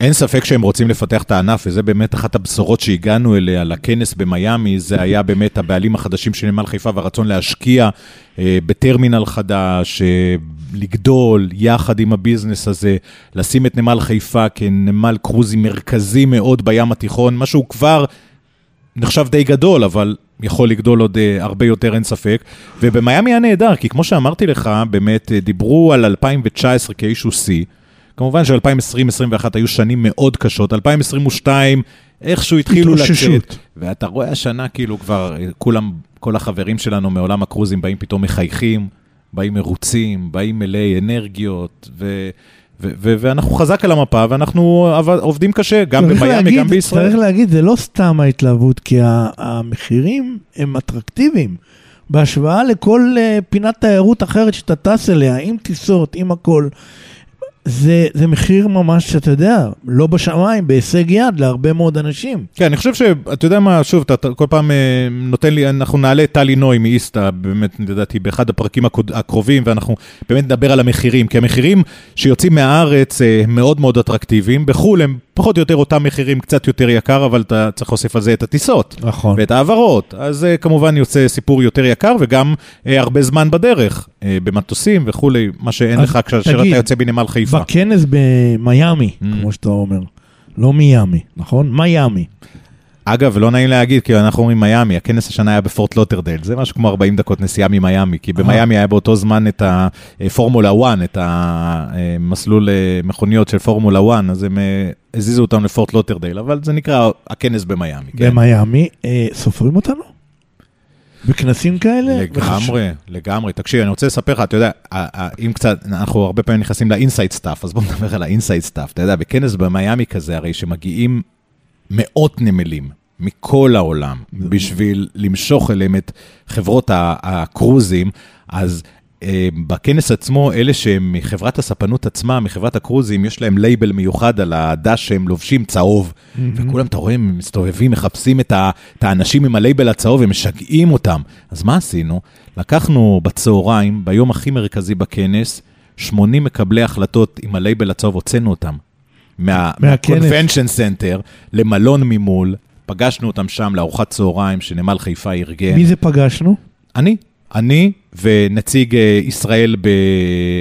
אין 0.00 0.12
ספק 0.12 0.44
שהם 0.44 0.62
רוצים 0.62 0.88
לפתח 0.88 1.22
את 1.22 1.30
הענף, 1.30 1.64
וזה 1.66 1.82
באמת 1.82 2.14
אחת 2.14 2.34
הבשורות 2.34 2.80
שהגענו 2.80 3.36
אליה 3.36 3.64
לכנס 3.64 4.14
במיאמי, 4.14 4.80
זה 4.80 5.00
היה 5.00 5.22
באמת 5.22 5.58
הבעלים 5.58 5.94
החדשים 5.94 6.34
של 6.34 6.46
נמל 6.46 6.66
חיפה 6.66 6.90
והרצון 6.94 7.26
להשקיע 7.26 7.88
אה, 8.38 8.58
בטרמינל 8.66 9.24
חדש, 9.26 10.02
אה, 10.02 10.36
לגדול 10.74 11.48
יחד 11.52 12.00
עם 12.00 12.12
הביזנס 12.12 12.68
הזה, 12.68 12.96
לשים 13.34 13.66
את 13.66 13.76
נמל 13.76 14.00
חיפה 14.00 14.48
כנמל 14.48 15.16
קרוזי 15.22 15.56
מרכזי 15.56 16.24
מאוד 16.24 16.64
בים 16.64 16.92
התיכון, 16.92 17.36
מה 17.36 17.46
שהוא 17.46 17.64
כבר 17.68 18.04
נחשב 18.96 19.26
די 19.30 19.44
גדול, 19.44 19.84
אבל 19.84 20.16
יכול 20.42 20.70
לגדול 20.70 21.00
עוד 21.00 21.18
אה, 21.18 21.38
הרבה 21.40 21.66
יותר, 21.66 21.94
אין 21.94 22.04
ספק. 22.04 22.44
ובמיאמי 22.80 23.30
היה 23.30 23.38
נהדר, 23.38 23.76
כי 23.76 23.88
כמו 23.88 24.04
שאמרתי 24.04 24.46
לך, 24.46 24.70
באמת 24.90 25.32
אה, 25.32 25.40
דיברו 25.40 25.92
על 25.92 26.04
2019 26.04 26.94
כאישו 26.94 27.32
שיא. 27.32 27.64
כמובן 28.16 28.44
ש-2020-2021 28.44 29.44
היו 29.54 29.68
שנים 29.68 29.98
מאוד 30.02 30.36
קשות, 30.36 30.72
2022 30.72 31.82
איכשהו 32.22 32.58
התחילו 32.58 32.94
לצאת. 32.94 33.54
ואתה 33.76 34.06
רואה 34.06 34.30
השנה 34.30 34.68
כאילו 34.68 34.98
כבר 34.98 35.36
אה, 35.40 35.46
כולם, 35.58 35.92
כל 36.20 36.36
החברים 36.36 36.78
שלנו 36.78 37.10
מעולם 37.10 37.42
הקרוזים 37.42 37.80
באים 37.80 37.96
פתאום 37.96 38.22
מחייכים, 38.22 38.88
באים 39.32 39.54
מרוצים, 39.54 40.32
באים 40.32 40.58
מלאי 40.58 40.98
אנרגיות, 40.98 41.88
ו... 41.98 42.30
ו- 42.80 42.90
ו- 42.98 43.14
ואנחנו 43.18 43.50
חזק 43.54 43.84
על 43.84 43.92
המפה, 43.92 44.24
ואנחנו 44.30 44.88
עובדים 45.20 45.52
קשה, 45.52 45.84
גם 45.84 46.04
במיאמי, 46.08 46.28
להגיד- 46.28 46.58
גם 46.58 46.68
בישראל. 46.68 47.04
צריך 47.08 47.18
להגיד, 47.20 47.48
זה 47.50 47.62
לא 47.62 47.74
סתם 47.76 48.20
ההתלהבות, 48.20 48.80
כי 48.80 48.96
המחירים 49.38 50.38
הם 50.56 50.76
אטרקטיביים. 50.76 51.56
בהשוואה 52.10 52.64
לכל 52.64 53.14
אה, 53.18 53.38
פינת 53.50 53.74
תיירות 53.80 54.22
אחרת 54.22 54.54
שאתה 54.54 54.76
טס 54.76 55.10
אליה, 55.10 55.36
עם 55.36 55.56
טיסות, 55.62 56.14
עם 56.16 56.32
הכל. 56.32 56.68
זה, 57.64 58.06
זה 58.14 58.26
מחיר 58.26 58.68
ממש, 58.68 59.16
אתה 59.16 59.30
יודע, 59.30 59.68
לא 59.84 60.06
בשמיים, 60.06 60.66
בהישג 60.66 61.10
יד 61.10 61.40
להרבה 61.40 61.72
מאוד 61.72 61.98
אנשים. 61.98 62.44
כן, 62.54 62.64
אני 62.64 62.76
חושב 62.76 62.94
שאתה 62.94 63.46
יודע 63.46 63.60
מה, 63.60 63.84
שוב, 63.84 64.02
אתה, 64.02 64.14
אתה 64.14 64.28
כל 64.36 64.46
פעם 64.50 64.70
אה, 64.70 65.08
נותן 65.10 65.54
לי, 65.54 65.68
אנחנו 65.68 65.98
נעלה 65.98 66.24
את 66.24 66.32
טלי 66.32 66.56
נוי 66.56 66.78
מאיסתא, 66.78 67.30
באמת, 67.30 67.70
לדעתי, 67.80 68.18
באחד 68.18 68.50
הפרקים 68.50 68.84
הקרובים, 69.14 69.62
ואנחנו 69.66 69.96
באמת 70.28 70.44
נדבר 70.44 70.72
על 70.72 70.80
המחירים, 70.80 71.26
כי 71.26 71.38
המחירים 71.38 71.82
שיוצאים 72.16 72.54
מהארץ 72.54 73.22
אה, 73.22 73.42
מאוד 73.48 73.80
מאוד 73.80 73.98
אטרקטיביים, 73.98 74.66
בחו"ל 74.66 75.02
הם 75.02 75.16
פחות 75.34 75.56
או 75.56 75.62
יותר 75.62 75.76
אותם 75.76 76.02
מחירים, 76.04 76.40
קצת 76.40 76.66
יותר 76.66 76.88
יקר, 76.90 77.24
אבל 77.24 77.40
אתה 77.40 77.70
צריך 77.74 77.90
להוסיף 77.90 78.16
על 78.16 78.22
זה 78.22 78.32
את 78.32 78.42
הטיסות. 78.42 78.96
נכון. 79.00 79.34
ואת 79.38 79.50
ההעברות. 79.50 80.14
אז 80.18 80.36
זה 80.36 80.56
כמובן 80.60 80.96
יוצא 80.96 81.28
סיפור 81.28 81.62
יותר 81.62 81.84
יקר, 81.84 82.16
וגם 82.20 82.54
אה, 82.86 83.00
הרבה 83.00 83.22
זמן 83.22 83.50
בדרך, 83.50 84.08
אה, 84.22 84.38
במטוסים 84.44 85.02
וכולי, 85.06 85.48
מה 85.60 85.72
שאין 85.72 86.00
לך 86.00 86.18
כאשר 86.26 86.60
אתה 86.62 86.76
יוצא 86.76 86.94
בנמל 86.94 87.26
חיפה. 87.28 87.58
בכנס 87.58 88.04
במיאמי, 88.10 89.10
Mm. 89.22 89.26
כמו 89.40 89.52
שאתה 89.52 89.68
אומר. 89.68 89.98
לא 90.58 90.72
מיאמי, 90.72 91.20
נכון? 91.36 91.76
מיאמי. 91.76 92.24
אגב, 93.04 93.38
לא 93.38 93.50
נעים 93.50 93.70
להגיד, 93.70 94.02
כי 94.02 94.16
אנחנו 94.16 94.40
אומרים 94.40 94.60
מיאמי, 94.60 94.96
הכנס 94.96 95.28
השנה 95.28 95.50
היה 95.50 95.60
בפורט 95.60 95.96
לודרדייל, 95.96 96.38
זה 96.42 96.56
משהו 96.56 96.74
כמו 96.74 96.88
40 96.88 97.16
דקות 97.16 97.40
נסיעה 97.40 97.68
ממיאמי, 97.68 98.18
כי 98.22 98.32
במיאמי 98.32 98.76
היה 98.76 98.86
באותו 98.86 99.16
זמן 99.16 99.48
את 99.48 99.62
הפורמולה 100.20 100.70
1, 100.82 100.98
את 101.04 101.18
המסלול 101.20 102.68
אה, 102.68 103.00
מכוניות 103.04 103.48
של 103.48 103.58
פורמולה 103.58 104.00
1, 104.18 104.24
אז 104.30 104.42
הם 104.42 104.58
אה, 104.58 104.90
הזיזו 105.14 105.42
אותם 105.42 105.64
לפורט 105.64 105.92
לודרדייל, 105.92 106.38
אבל 106.38 106.60
זה 106.62 106.72
נקרא 106.72 107.10
הכנס 107.30 107.64
במיאמי. 107.64 108.12
כן? 108.16 108.30
במיאמי. 108.30 108.88
אה, 109.04 109.26
סופרים 109.32 109.76
אותנו? 109.76 110.02
בכנסים 111.28 111.78
כאלה? 111.78 112.22
לגמרי, 112.22 112.88
לגמרי. 113.08 113.52
תקשיב, 113.52 113.80
אני 113.80 113.90
רוצה 113.90 114.06
לספר 114.06 114.32
לך, 114.32 114.40
אתה 114.40 114.56
יודע, 114.56 114.70
אם 115.38 115.52
קצת, 115.54 115.78
אנחנו 115.86 116.20
הרבה 116.24 116.42
פעמים 116.42 116.60
נכנסים 116.60 116.90
ל 116.90 116.96
inside 116.96 117.32
stuff, 117.32 117.64
אז 117.64 117.72
בוא 117.72 117.82
נדבר 117.82 118.14
על 118.14 118.22
ה 118.22 118.28
inside 118.28 118.62
stuff. 118.62 118.92
אתה 118.92 119.02
יודע, 119.02 119.16
בכנס 119.16 119.54
במיאמי 119.54 120.06
כזה, 120.06 120.36
הרי 120.36 120.54
שמגיעים 120.54 121.22
מאות 121.90 122.40
נמלים 122.40 122.88
מכל 123.20 123.76
העולם 123.76 124.16
בשביל 124.32 125.08
למשוך 125.14 125.70
אליהם 125.70 125.96
את 125.96 126.12
חברות 126.46 126.90
הקרוזים, 126.94 128.10
אז 128.48 128.82
אה, 129.22 129.48
בכנס 129.66 130.10
עצמו, 130.10 130.52
אלה 130.52 130.74
שהם 130.74 131.12
מחברת 131.12 131.58
הספנות 131.58 132.06
עצמה, 132.06 132.40
מחברת 132.40 132.76
הקרוזים, 132.76 133.24
יש 133.24 133.42
להם 133.42 133.58
לייבל 133.58 133.92
מיוחד 133.92 134.40
על 134.40 134.52
הדש 134.52 135.08
שהם 135.08 135.28
לובשים 135.28 135.64
צהוב. 135.64 136.12
וכולם, 136.54 136.86
אתה 136.86 136.96
רואה, 136.96 137.14
הם 137.14 137.38
מסתובבים, 137.38 137.90
מחפשים 137.90 138.40
את, 138.40 138.52
ה, 138.52 138.70
את 138.98 139.04
האנשים 139.04 139.44
עם 139.44 139.56
הלייבל 139.56 139.88
הצהוב, 139.88 140.22
הם 140.22 140.30
משגעים 140.30 140.92
אותם. 140.92 141.20
אז 141.50 141.62
מה 141.62 141.76
עשינו? 141.76 142.20
לקחנו 142.56 143.20
בצהריים, 143.22 144.04
ביום 144.04 144.30
הכי 144.30 144.50
מרכזי 144.50 144.94
בכנס, 144.94 145.62
80 145.96 146.44
מקבלי 146.44 146.82
החלטות 146.82 147.40
עם 147.42 147.54
הלייבל 147.54 147.90
הצהוב, 147.90 148.14
הוצאנו 148.14 148.50
אותם. 148.50 148.74
מה- 149.38 149.70
מהכנס. 149.80 150.24
מה-convention 150.24 150.68
center 150.78 151.20
למלון 151.52 152.02
ממול, 152.02 152.54
פגשנו 152.86 153.26
אותם 153.26 153.48
שם 153.48 153.74
לארוחת 153.74 154.10
צהריים 154.10 154.60
שנמל 154.60 154.98
חיפה 154.98 155.32
ארגן. 155.32 155.74
מי 155.74 155.86
זה 155.86 155.96
פגשנו? 155.96 156.56
אני, 156.96 157.16
אני 157.54 157.92
ונציג 158.22 158.96
אה, 158.96 159.20
ישראל 159.24 159.76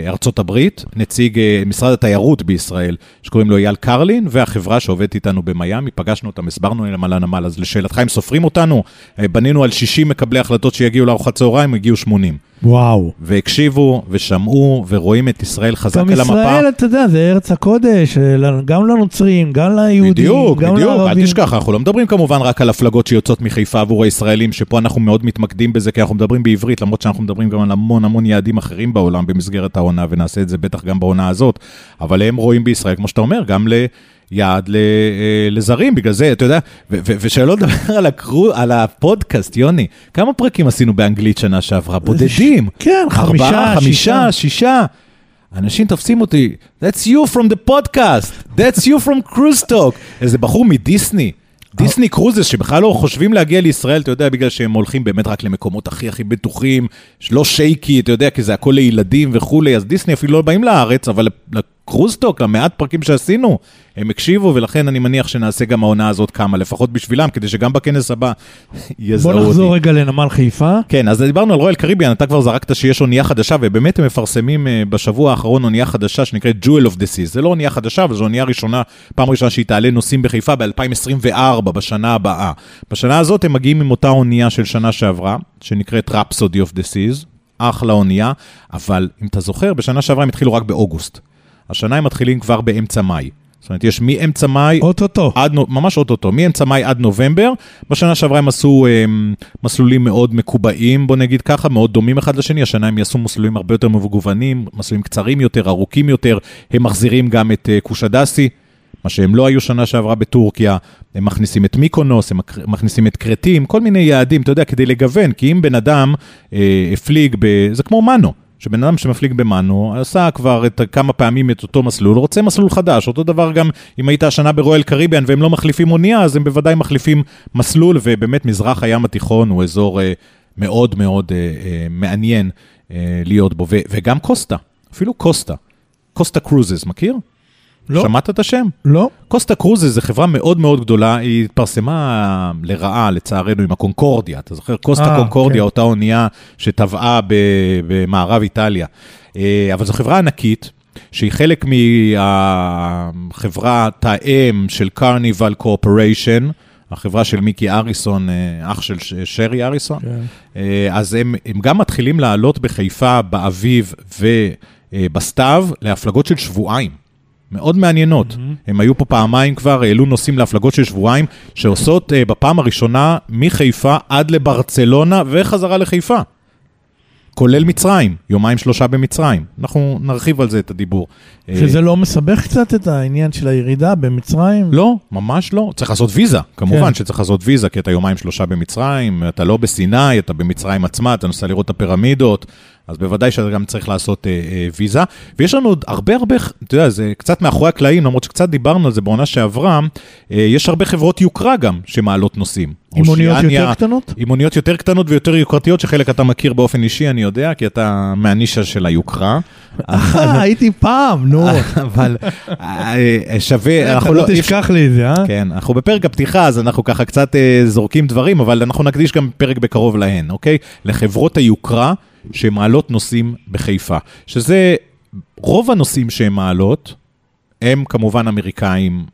בארצות 0.03 0.39
הברית, 0.39 0.85
נציג 0.95 1.39
אה, 1.39 1.63
משרד 1.65 1.93
התיירות 1.93 2.43
בישראל, 2.43 2.95
שקוראים 3.23 3.49
לו 3.49 3.57
אייל 3.57 3.75
קרלין, 3.75 4.27
והחברה 4.29 4.79
שעובדת 4.79 5.15
איתנו 5.15 5.43
במיאמי, 5.43 5.91
פגשנו 5.91 6.29
אותם, 6.29 6.47
הסברנו 6.47 6.85
להם 6.85 7.03
על 7.03 7.13
הנמל. 7.13 7.45
אז 7.45 7.59
לשאלתך, 7.59 7.99
אם 8.03 8.09
סופרים 8.09 8.43
אותנו, 8.43 8.83
אה, 9.19 9.27
בנינו 9.27 9.63
על 9.63 9.71
60 9.71 10.09
מקבלי 10.09 10.39
החלטות 10.39 10.73
שיגיעו 10.73 11.05
לארוחת 11.05 11.35
צהריים, 11.35 11.73
הגיעו 11.73 11.97
80. 11.97 12.37
וואו. 12.63 13.11
והקשיבו, 13.21 14.03
ושמעו, 14.09 14.85
ורואים 14.89 15.29
את 15.29 15.43
ישראל 15.43 15.75
חזק 15.75 15.99
גם 15.99 16.09
על 16.09 16.19
המפה. 16.19 16.33
ישראל, 16.33 16.69
אתה 16.69 16.85
יודע, 16.85 17.07
זה 17.07 17.31
ארץ 17.31 17.51
הקודש, 17.51 18.17
גם 18.65 18.87
לנוצרים, 18.87 19.51
גם 19.51 19.75
ליהודים, 19.75 20.13
בדיוק, 20.13 20.59
גם 20.59 20.75
בדיוק, 20.75 20.89
לערבים. 20.89 21.17
אל 21.17 21.23
תשכח, 21.23 21.53
אנחנו 21.53 21.73
לא 21.73 21.79
מדברים 21.79 22.07
כמובן 22.07 22.41
רק 22.41 22.61
על 22.61 22.69
הפלגות 22.69 23.07
שיוצאות 23.07 23.41
מחיפה 23.41 23.81
עבור 23.81 24.03
הישראלים, 24.03 24.51
שפה 24.53 24.79
אנחנו 24.79 25.01
מאוד 25.01 25.25
מתמקדים 25.25 25.73
בזה, 25.73 25.91
כי 25.91 26.01
אנחנו 26.01 26.15
מדברים 26.15 26.43
בעברית, 26.43 26.81
למרות 26.81 27.01
שאנחנו 27.01 27.23
מדברים 27.23 27.42
גם 27.49 27.61
על 27.61 27.71
המון 27.71 28.05
המון 28.05 28.25
יעדים 28.25 28.57
אחרים 28.57 28.93
בעולם 28.93 29.25
במסגרת 29.25 29.77
העונה, 29.77 30.05
ונעשה 30.09 30.41
את 30.41 30.49
זה 30.49 30.57
בטח 30.57 30.83
גם 30.85 30.99
בעונה 30.99 31.27
הזאת, 31.29 31.59
אבל 32.01 32.21
הם 32.21 32.35
רואים 32.35 32.63
בישראל, 32.63 32.95
כמו 32.95 33.07
שאתה 33.07 33.21
אומר, 33.21 33.43
גם 33.47 33.67
ליעד 34.31 34.69
ל- 34.69 34.75
אה, 34.75 34.81
לזרים, 35.51 35.95
בגלל 35.95 36.13
זה, 36.13 36.31
אתה 36.31 36.45
יודע, 36.45 36.59
ו- 36.91 36.97
ו- 37.05 37.13
ושלא 37.19 37.53
לדבר 37.53 37.67
על, 37.97 38.05
הקרו, 38.05 38.51
על 38.53 38.71
הפודקאסט, 38.71 39.57
יוני, 39.57 39.87
כמה 40.13 40.33
פרקים 40.33 40.67
עשינו 40.67 40.93
באנגלית 40.93 41.37
שנה 41.37 41.61
שעברה? 41.61 41.99
בודדים. 41.99 42.67
כן, 42.79 43.07
חמישה, 43.09 43.45
ארבעה, 43.45 43.75
חמישה, 43.75 43.81
שישה. 44.31 44.31
שישה. 44.31 44.85
אנשים 45.55 45.87
תופסים 45.87 46.21
אותי, 46.21 46.55
That's 46.83 47.05
you 47.07 47.33
from 47.35 47.47
the 47.49 47.69
podcast, 47.71 48.57
That's 48.59 48.79
you 48.81 49.05
from 49.07 49.33
cruise 49.33 49.69
talk. 49.71 49.95
איזה 50.21 50.37
בחור 50.37 50.65
מדיסני, 50.65 51.31
דיסני 51.75 52.09
קרוזס, 52.09 52.45
שבכלל 52.45 52.81
לא 52.81 52.93
חושבים 52.97 53.33
להגיע 53.33 53.61
לישראל, 53.61 54.01
אתה 54.01 54.11
יודע, 54.11 54.29
בגלל 54.29 54.49
שהם 54.49 54.71
הולכים 54.71 55.03
באמת 55.03 55.27
רק 55.27 55.43
למקומות 55.43 55.87
הכי 55.87 56.09
הכי 56.09 56.23
בטוחים, 56.23 56.87
לא 57.31 57.45
שייקי, 57.45 57.99
אתה 57.99 58.11
יודע, 58.11 58.29
כי 58.29 58.43
זה 58.43 58.53
הכל 58.53 58.71
לילדים 58.75 59.29
וכולי, 59.33 59.75
אז 59.75 59.85
דיסני 59.85 60.13
אפילו 60.13 60.33
לא 60.33 60.41
באים 60.41 60.63
לארץ, 60.63 61.07
אבל 61.07 61.27
לקרוזטוק, 61.87 62.41
למעט 62.41 62.73
פרקים 62.77 63.01
שעשינו, 63.01 63.59
הם 63.97 64.09
הקשיבו, 64.09 64.51
ולכן 64.55 64.87
אני 64.87 64.99
מניח 64.99 65.27
שנעשה 65.27 65.65
גם 65.65 65.83
העונה 65.83 66.09
הזאת 66.09 66.31
כמה, 66.31 66.57
לפחות 66.57 66.91
בשבילם, 66.91 67.29
כדי 67.29 67.47
שגם 67.47 67.73
בכנס 67.73 68.11
הבא 68.11 68.31
יזהו 68.99 69.31
בוא 69.31 69.39
אותי. 69.39 69.49
נחזור 69.49 69.75
רגע 69.75 69.91
לנמל 69.91 70.29
חיפה. 70.29 70.77
כן, 70.89 71.07
אז 71.07 71.21
דיברנו 71.21 71.53
על 71.53 71.59
רויאל 71.59 71.75
קריביאן, 71.75 72.11
אתה 72.11 72.27
כבר 72.27 72.41
זרקת 72.41 72.75
שיש 72.75 73.01
אונייה 73.01 73.23
חדשה, 73.23 73.55
ובאמת 73.61 73.99
הם 73.99 74.05
מפרסמים 74.05 74.67
אה, 74.67 74.83
בשבוע 74.89 75.31
האחרון 75.31 75.63
אונייה 75.63 75.85
חדשה 75.85 76.25
שנקראת 76.25 76.55
Jewel 76.65 76.87
of 76.87 76.95
the 76.95 77.03
Sea. 77.15 77.25
זה 77.25 77.41
לא 77.41 77.47
אונייה 77.49 77.69
חדשה, 77.69 78.03
אבל 78.03 78.15
זו 78.15 78.23
אונייה 78.23 78.43
ראשונה, 78.43 78.81
פעם 79.15 79.29
ראשונה 79.29 79.51
שהיא 79.51 79.65
תעלה 79.65 79.91
נוסעים 79.91 80.21
בחיפה 80.21 80.55
ב-2024, 80.55 81.71
בשנה 81.71 82.13
הבאה. 82.13 82.51
בשנה 82.91 83.19
הזאת 83.19 83.43
הם 83.43 83.53
מגיעים 83.53 83.81
עם 83.81 83.91
אותה 83.91 84.09
אונייה 84.09 84.49
של 84.49 84.63
שנה 84.63 84.91
שעברה, 84.91 85.37
שנקראת 85.61 86.09
Rhapsody 86.09 86.69
of 86.69 86.77
the 86.77 86.81
Seas, 86.81 87.25
אחלה 87.57 87.93
אונייה, 87.93 88.31
אבל 88.73 89.09
אם 89.21 89.27
אתה 89.27 89.39
זוכר, 89.39 89.73
בשנה 89.73 90.01
שעברה 90.01 90.23
הם 90.23 90.29
התחילו 90.29 90.53
רק 90.53 90.63
באוגוסט. 90.63 91.19
השנה 91.69 91.95
הם 91.95 92.03
מתחילים 92.03 92.39
כבר 92.39 92.61
באמצע 92.61 93.01
מאי. 93.01 93.29
זאת 93.63 93.69
אומרת, 93.69 93.83
יש 93.83 94.01
מאמצע 94.01 94.47
מאי 94.47 94.79
אוטוטו. 94.81 95.31
עד, 95.35 95.53
ממש 95.53 95.97
אוטוטו, 95.97 96.31
מאמצע 96.31 96.65
מאי 96.65 96.83
עד 96.83 96.99
נובמבר. 96.99 97.53
בשנה 97.89 98.15
שעברה 98.15 98.37
הם 98.37 98.47
עשו 98.47 98.87
הם, 98.87 99.33
מסלולים 99.63 100.03
מאוד 100.03 100.35
מקובעים, 100.35 101.07
בוא 101.07 101.15
נגיד 101.15 101.41
ככה, 101.41 101.69
מאוד 101.69 101.93
דומים 101.93 102.17
אחד 102.17 102.35
לשני. 102.35 102.61
השנה 102.61 102.87
הם 102.87 102.97
יעשו 102.97 103.17
מסלולים 103.17 103.57
הרבה 103.57 103.73
יותר 103.73 103.89
מגוונים, 103.89 104.65
מסלולים 104.73 105.01
קצרים 105.03 105.41
יותר, 105.41 105.69
ארוכים 105.69 106.09
יותר. 106.09 106.37
הם 106.71 106.83
מחזירים 106.83 107.27
גם 107.27 107.51
את 107.51 107.69
uh, 107.77 107.81
קושדסי, 107.81 108.49
מה 109.03 109.09
שהם 109.09 109.35
לא 109.35 109.45
היו 109.45 109.61
שנה 109.61 109.85
שעברה 109.85 110.15
בטורקיה. 110.15 110.77
הם 111.15 111.25
מכניסים 111.25 111.65
את 111.65 111.75
מיקונוס, 111.75 112.31
הם 112.31 112.39
מכניסים 112.67 113.07
את 113.07 113.17
כרתים, 113.17 113.65
כל 113.65 113.81
מיני 113.81 113.99
יעדים, 113.99 114.41
אתה 114.41 114.51
יודע, 114.51 114.65
כדי 114.65 114.85
לגוון. 114.85 115.31
כי 115.31 115.51
אם 115.51 115.61
בן 115.61 115.75
אדם 115.75 116.13
אה, 116.53 116.89
הפליג, 116.93 117.35
ב... 117.39 117.73
זה 117.73 117.83
כמו 117.83 118.01
מנו. 118.01 118.42
שבן 118.63 118.83
אדם 118.83 118.97
שמפליג 118.97 119.33
במאנו, 119.33 119.95
עשה 119.99 120.31
כבר 120.31 120.65
את 120.65 120.81
כמה 120.91 121.13
פעמים 121.13 121.51
את 121.51 121.63
אותו 121.63 121.83
מסלול, 121.83 122.17
רוצה 122.17 122.41
מסלול 122.41 122.69
חדש. 122.69 123.07
אותו 123.07 123.23
דבר 123.23 123.51
גם 123.51 123.69
אם 123.99 124.09
היית 124.09 124.23
השנה 124.23 124.51
ברויאל 124.51 124.83
קריביאן 124.83 125.23
והם 125.27 125.41
לא 125.41 125.49
מחליפים 125.49 125.91
אונייה, 125.91 126.21
אז 126.21 126.35
הם 126.35 126.43
בוודאי 126.43 126.75
מחליפים 126.75 127.23
מסלול, 127.55 127.97
ובאמת 128.03 128.45
מזרח 128.45 128.83
הים 128.83 129.05
התיכון 129.05 129.49
הוא 129.49 129.63
אזור 129.63 130.01
אה, 130.01 130.13
מאוד 130.57 130.95
מאוד 130.97 131.31
אה, 131.31 131.37
אה, 131.37 131.87
מעניין 131.89 132.49
אה, 132.91 133.21
להיות 133.25 133.53
בו. 133.53 133.67
ו- 133.69 133.79
וגם 133.89 134.19
קוסטה, 134.19 134.55
אפילו 134.93 135.13
קוסטה. 135.13 135.53
קוסטה 136.13 136.39
קרוזס, 136.39 136.85
מכיר? 136.85 137.15
לא. 137.89 138.01
שמעת 138.01 138.29
את 138.29 138.39
השם? 138.39 138.65
לא? 138.85 139.09
קוסטה 139.27 139.55
קרוזס 139.55 139.87
זו 139.87 140.01
חברה 140.01 140.27
מאוד 140.27 140.59
מאוד 140.59 140.81
גדולה, 140.81 141.15
היא 141.15 141.45
התפרסמה 141.45 142.51
לרעה 142.63 143.11
לצערנו 143.11 143.63
עם 143.63 143.71
הקונקורדיה, 143.71 144.39
אתה 144.39 144.55
זוכר? 144.55 144.75
קוסטה 144.75 145.11
אה, 145.11 145.15
קונקורדיה, 145.15 145.61
כן. 145.61 145.65
אותה 145.65 145.81
אונייה 145.81 146.27
שטבעה 146.57 147.19
במערב 147.87 148.41
איטליה. 148.41 148.87
אה, 149.37 149.69
אבל 149.73 149.85
זו 149.85 149.93
חברה 149.93 150.17
ענקית, 150.17 150.71
שהיא 151.11 151.31
חלק 151.31 151.65
מהחברת 152.15 154.05
האם 154.05 154.65
של 154.69 154.89
קרניבל 154.89 155.53
קורפוריישן, 155.53 156.49
החברה 156.91 157.23
של 157.23 157.39
מיקי 157.39 157.69
אריסון, 157.69 158.29
אה, 158.29 158.71
אח 158.71 158.81
של 158.81 158.95
שרי 159.25 159.63
אריסון. 159.63 159.99
כן. 159.99 160.19
אז 160.91 161.13
הם, 161.13 161.35
הם 161.45 161.59
גם 161.61 161.77
מתחילים 161.77 162.19
לעלות 162.19 162.59
בחיפה 162.59 163.21
באביב 163.21 163.93
ובסתיו 164.93 165.69
להפלגות 165.81 166.25
של 166.25 166.35
שבועיים. 166.35 167.02
מאוד 167.53 167.77
מעניינות. 167.77 168.37
הם 168.67 168.79
היו 168.79 168.97
פה 168.97 169.05
פעמיים 169.05 169.55
כבר, 169.55 169.83
העלו 169.83 170.05
נוסעים 170.05 170.37
להפלגות 170.37 170.73
של 170.73 170.83
שבועיים, 170.83 171.25
שעושות 171.55 172.13
אה, 172.13 172.25
בפעם 172.25 172.59
הראשונה 172.59 173.17
מחיפה 173.29 173.97
עד 174.09 174.31
לברצלונה 174.31 175.23
וחזרה 175.27 175.77
לחיפה. 175.77 176.19
כולל 177.35 177.63
מצרים, 177.63 178.15
יומיים 178.29 178.57
שלושה 178.57 178.87
במצרים. 178.87 179.45
אנחנו 179.61 179.99
נרחיב 180.01 180.41
על 180.41 180.49
זה 180.49 180.59
את 180.59 180.71
הדיבור. 180.71 181.07
אה, 181.49 181.55
שזה 181.55 181.81
לא 181.81 181.97
מסבך 181.97 182.43
קצת 182.43 182.73
את 182.73 182.87
העניין 182.87 183.31
של 183.31 183.47
הירידה 183.47 183.95
במצרים? 183.95 184.73
לא, 184.73 184.95
ממש 185.11 185.53
לא. 185.53 185.71
צריך 185.75 185.89
לעשות 185.89 186.09
ויזה, 186.13 186.39
כמובן 186.57 186.87
כן. 186.87 186.93
שצריך 186.93 187.19
לעשות 187.19 187.41
ויזה, 187.43 187.69
כי 187.69 187.79
אתה 187.79 187.91
יומיים 187.91 188.17
שלושה 188.17 188.45
במצרים, 188.45 189.23
אתה 189.27 189.43
לא 189.43 189.57
בסיני, 189.57 190.19
אתה 190.19 190.33
במצרים 190.33 190.85
עצמה, 190.85 191.13
אתה 191.13 191.27
נוסע 191.27 191.47
לראות 191.47 191.65
את 191.65 191.69
הפירמידות, 191.69 192.45
אז 192.87 192.97
בוודאי 192.97 193.31
שאתה 193.31 193.49
גם 193.49 193.65
צריך 193.65 193.89
לעשות 193.89 194.27
אה, 194.27 194.31
אה, 194.31 194.67
ויזה. 194.79 194.99
ויש 195.39 195.53
לנו 195.53 195.69
עוד 195.69 195.85
הרבה 195.87 196.15
הרבה, 196.15 196.35
אתה 196.63 196.75
יודע, 196.75 196.89
זה 196.89 197.13
קצת 197.17 197.41
מאחורי 197.41 197.69
הקלעים, 197.69 198.05
למרות 198.05 198.23
שקצת 198.23 198.49
דיברנו 198.49 198.87
על 198.87 198.93
זה 198.93 199.01
בעונה 199.01 199.25
שעברה, 199.25 199.79
אה, 200.31 200.37
יש 200.41 200.69
הרבה 200.69 200.85
חברות 200.85 201.21
יוקרה 201.21 201.57
גם 201.57 201.79
שמעלות 201.85 202.37
נוסעים. 202.37 202.73
עם 202.95 203.03
אושיאניה- 203.07 203.51
יותר 203.61 203.73
קטנות? 203.73 204.13
עם 204.17 204.29
אוניות 204.29 204.55
יותר 204.55 204.75
קטנות 204.75 205.09
ויותר 205.09 205.35
יוקרתיות, 205.35 205.79
שחלק 205.79 206.09
אתה 206.09 206.23
מכיר 206.23 206.53
באופן 206.53 206.83
אישי, 206.83 207.09
אני 207.09 207.21
יודע, 207.21 207.53
כי 207.53 207.65
אתה 207.65 208.13
מהנישה 208.17 208.63
של 208.63 208.85
היוקרה. 208.85 209.39
אה, 209.89 210.41
הייתי 210.41 210.71
פעם, 210.79 211.29
נו. 211.29 211.47
אבל 211.81 212.17
אה, 212.49 212.95
שווה, 213.39 213.83
אתה 213.83 213.93
אנחנו 213.93 214.13
לא 214.13 214.21
לא... 214.21 214.27
אי 214.27 214.39
אפשר- 214.39 214.41
תשכח 214.61 214.69
לי 214.69 214.87
את 214.87 214.93
זה, 214.93 215.09
אה? 215.09 215.27
כן, 215.27 215.47
אנחנו 215.51 215.73
בפרק 215.73 216.05
הפתיחה, 216.05 216.45
אז 216.47 216.59
אנחנו 216.59 216.83
ככה 216.83 217.05
קצת 217.05 217.35
אה, 217.35 217.61
זורקים 217.65 218.07
דברים, 218.07 218.39
אבל 218.39 218.63
אנחנו 218.63 218.83
נקדיש 218.83 219.11
גם 219.11 219.29
פרק 219.37 219.57
בקרוב 219.57 219.97
להן, 219.97 220.29
אוקיי? 220.31 220.57
לחברות 220.85 221.37
היוקרה 221.37 221.93
שמעלות 222.31 222.91
נוסעים 222.91 223.35
בחיפה, 223.51 223.97
שזה, 224.27 224.75
רוב 225.37 225.71
הנוסעים 225.71 226.09
שהן 226.09 226.33
מעלות, 226.33 226.95
הם 227.61 227.83
כמובן 227.89 228.27
אמריקאים 228.27 229.05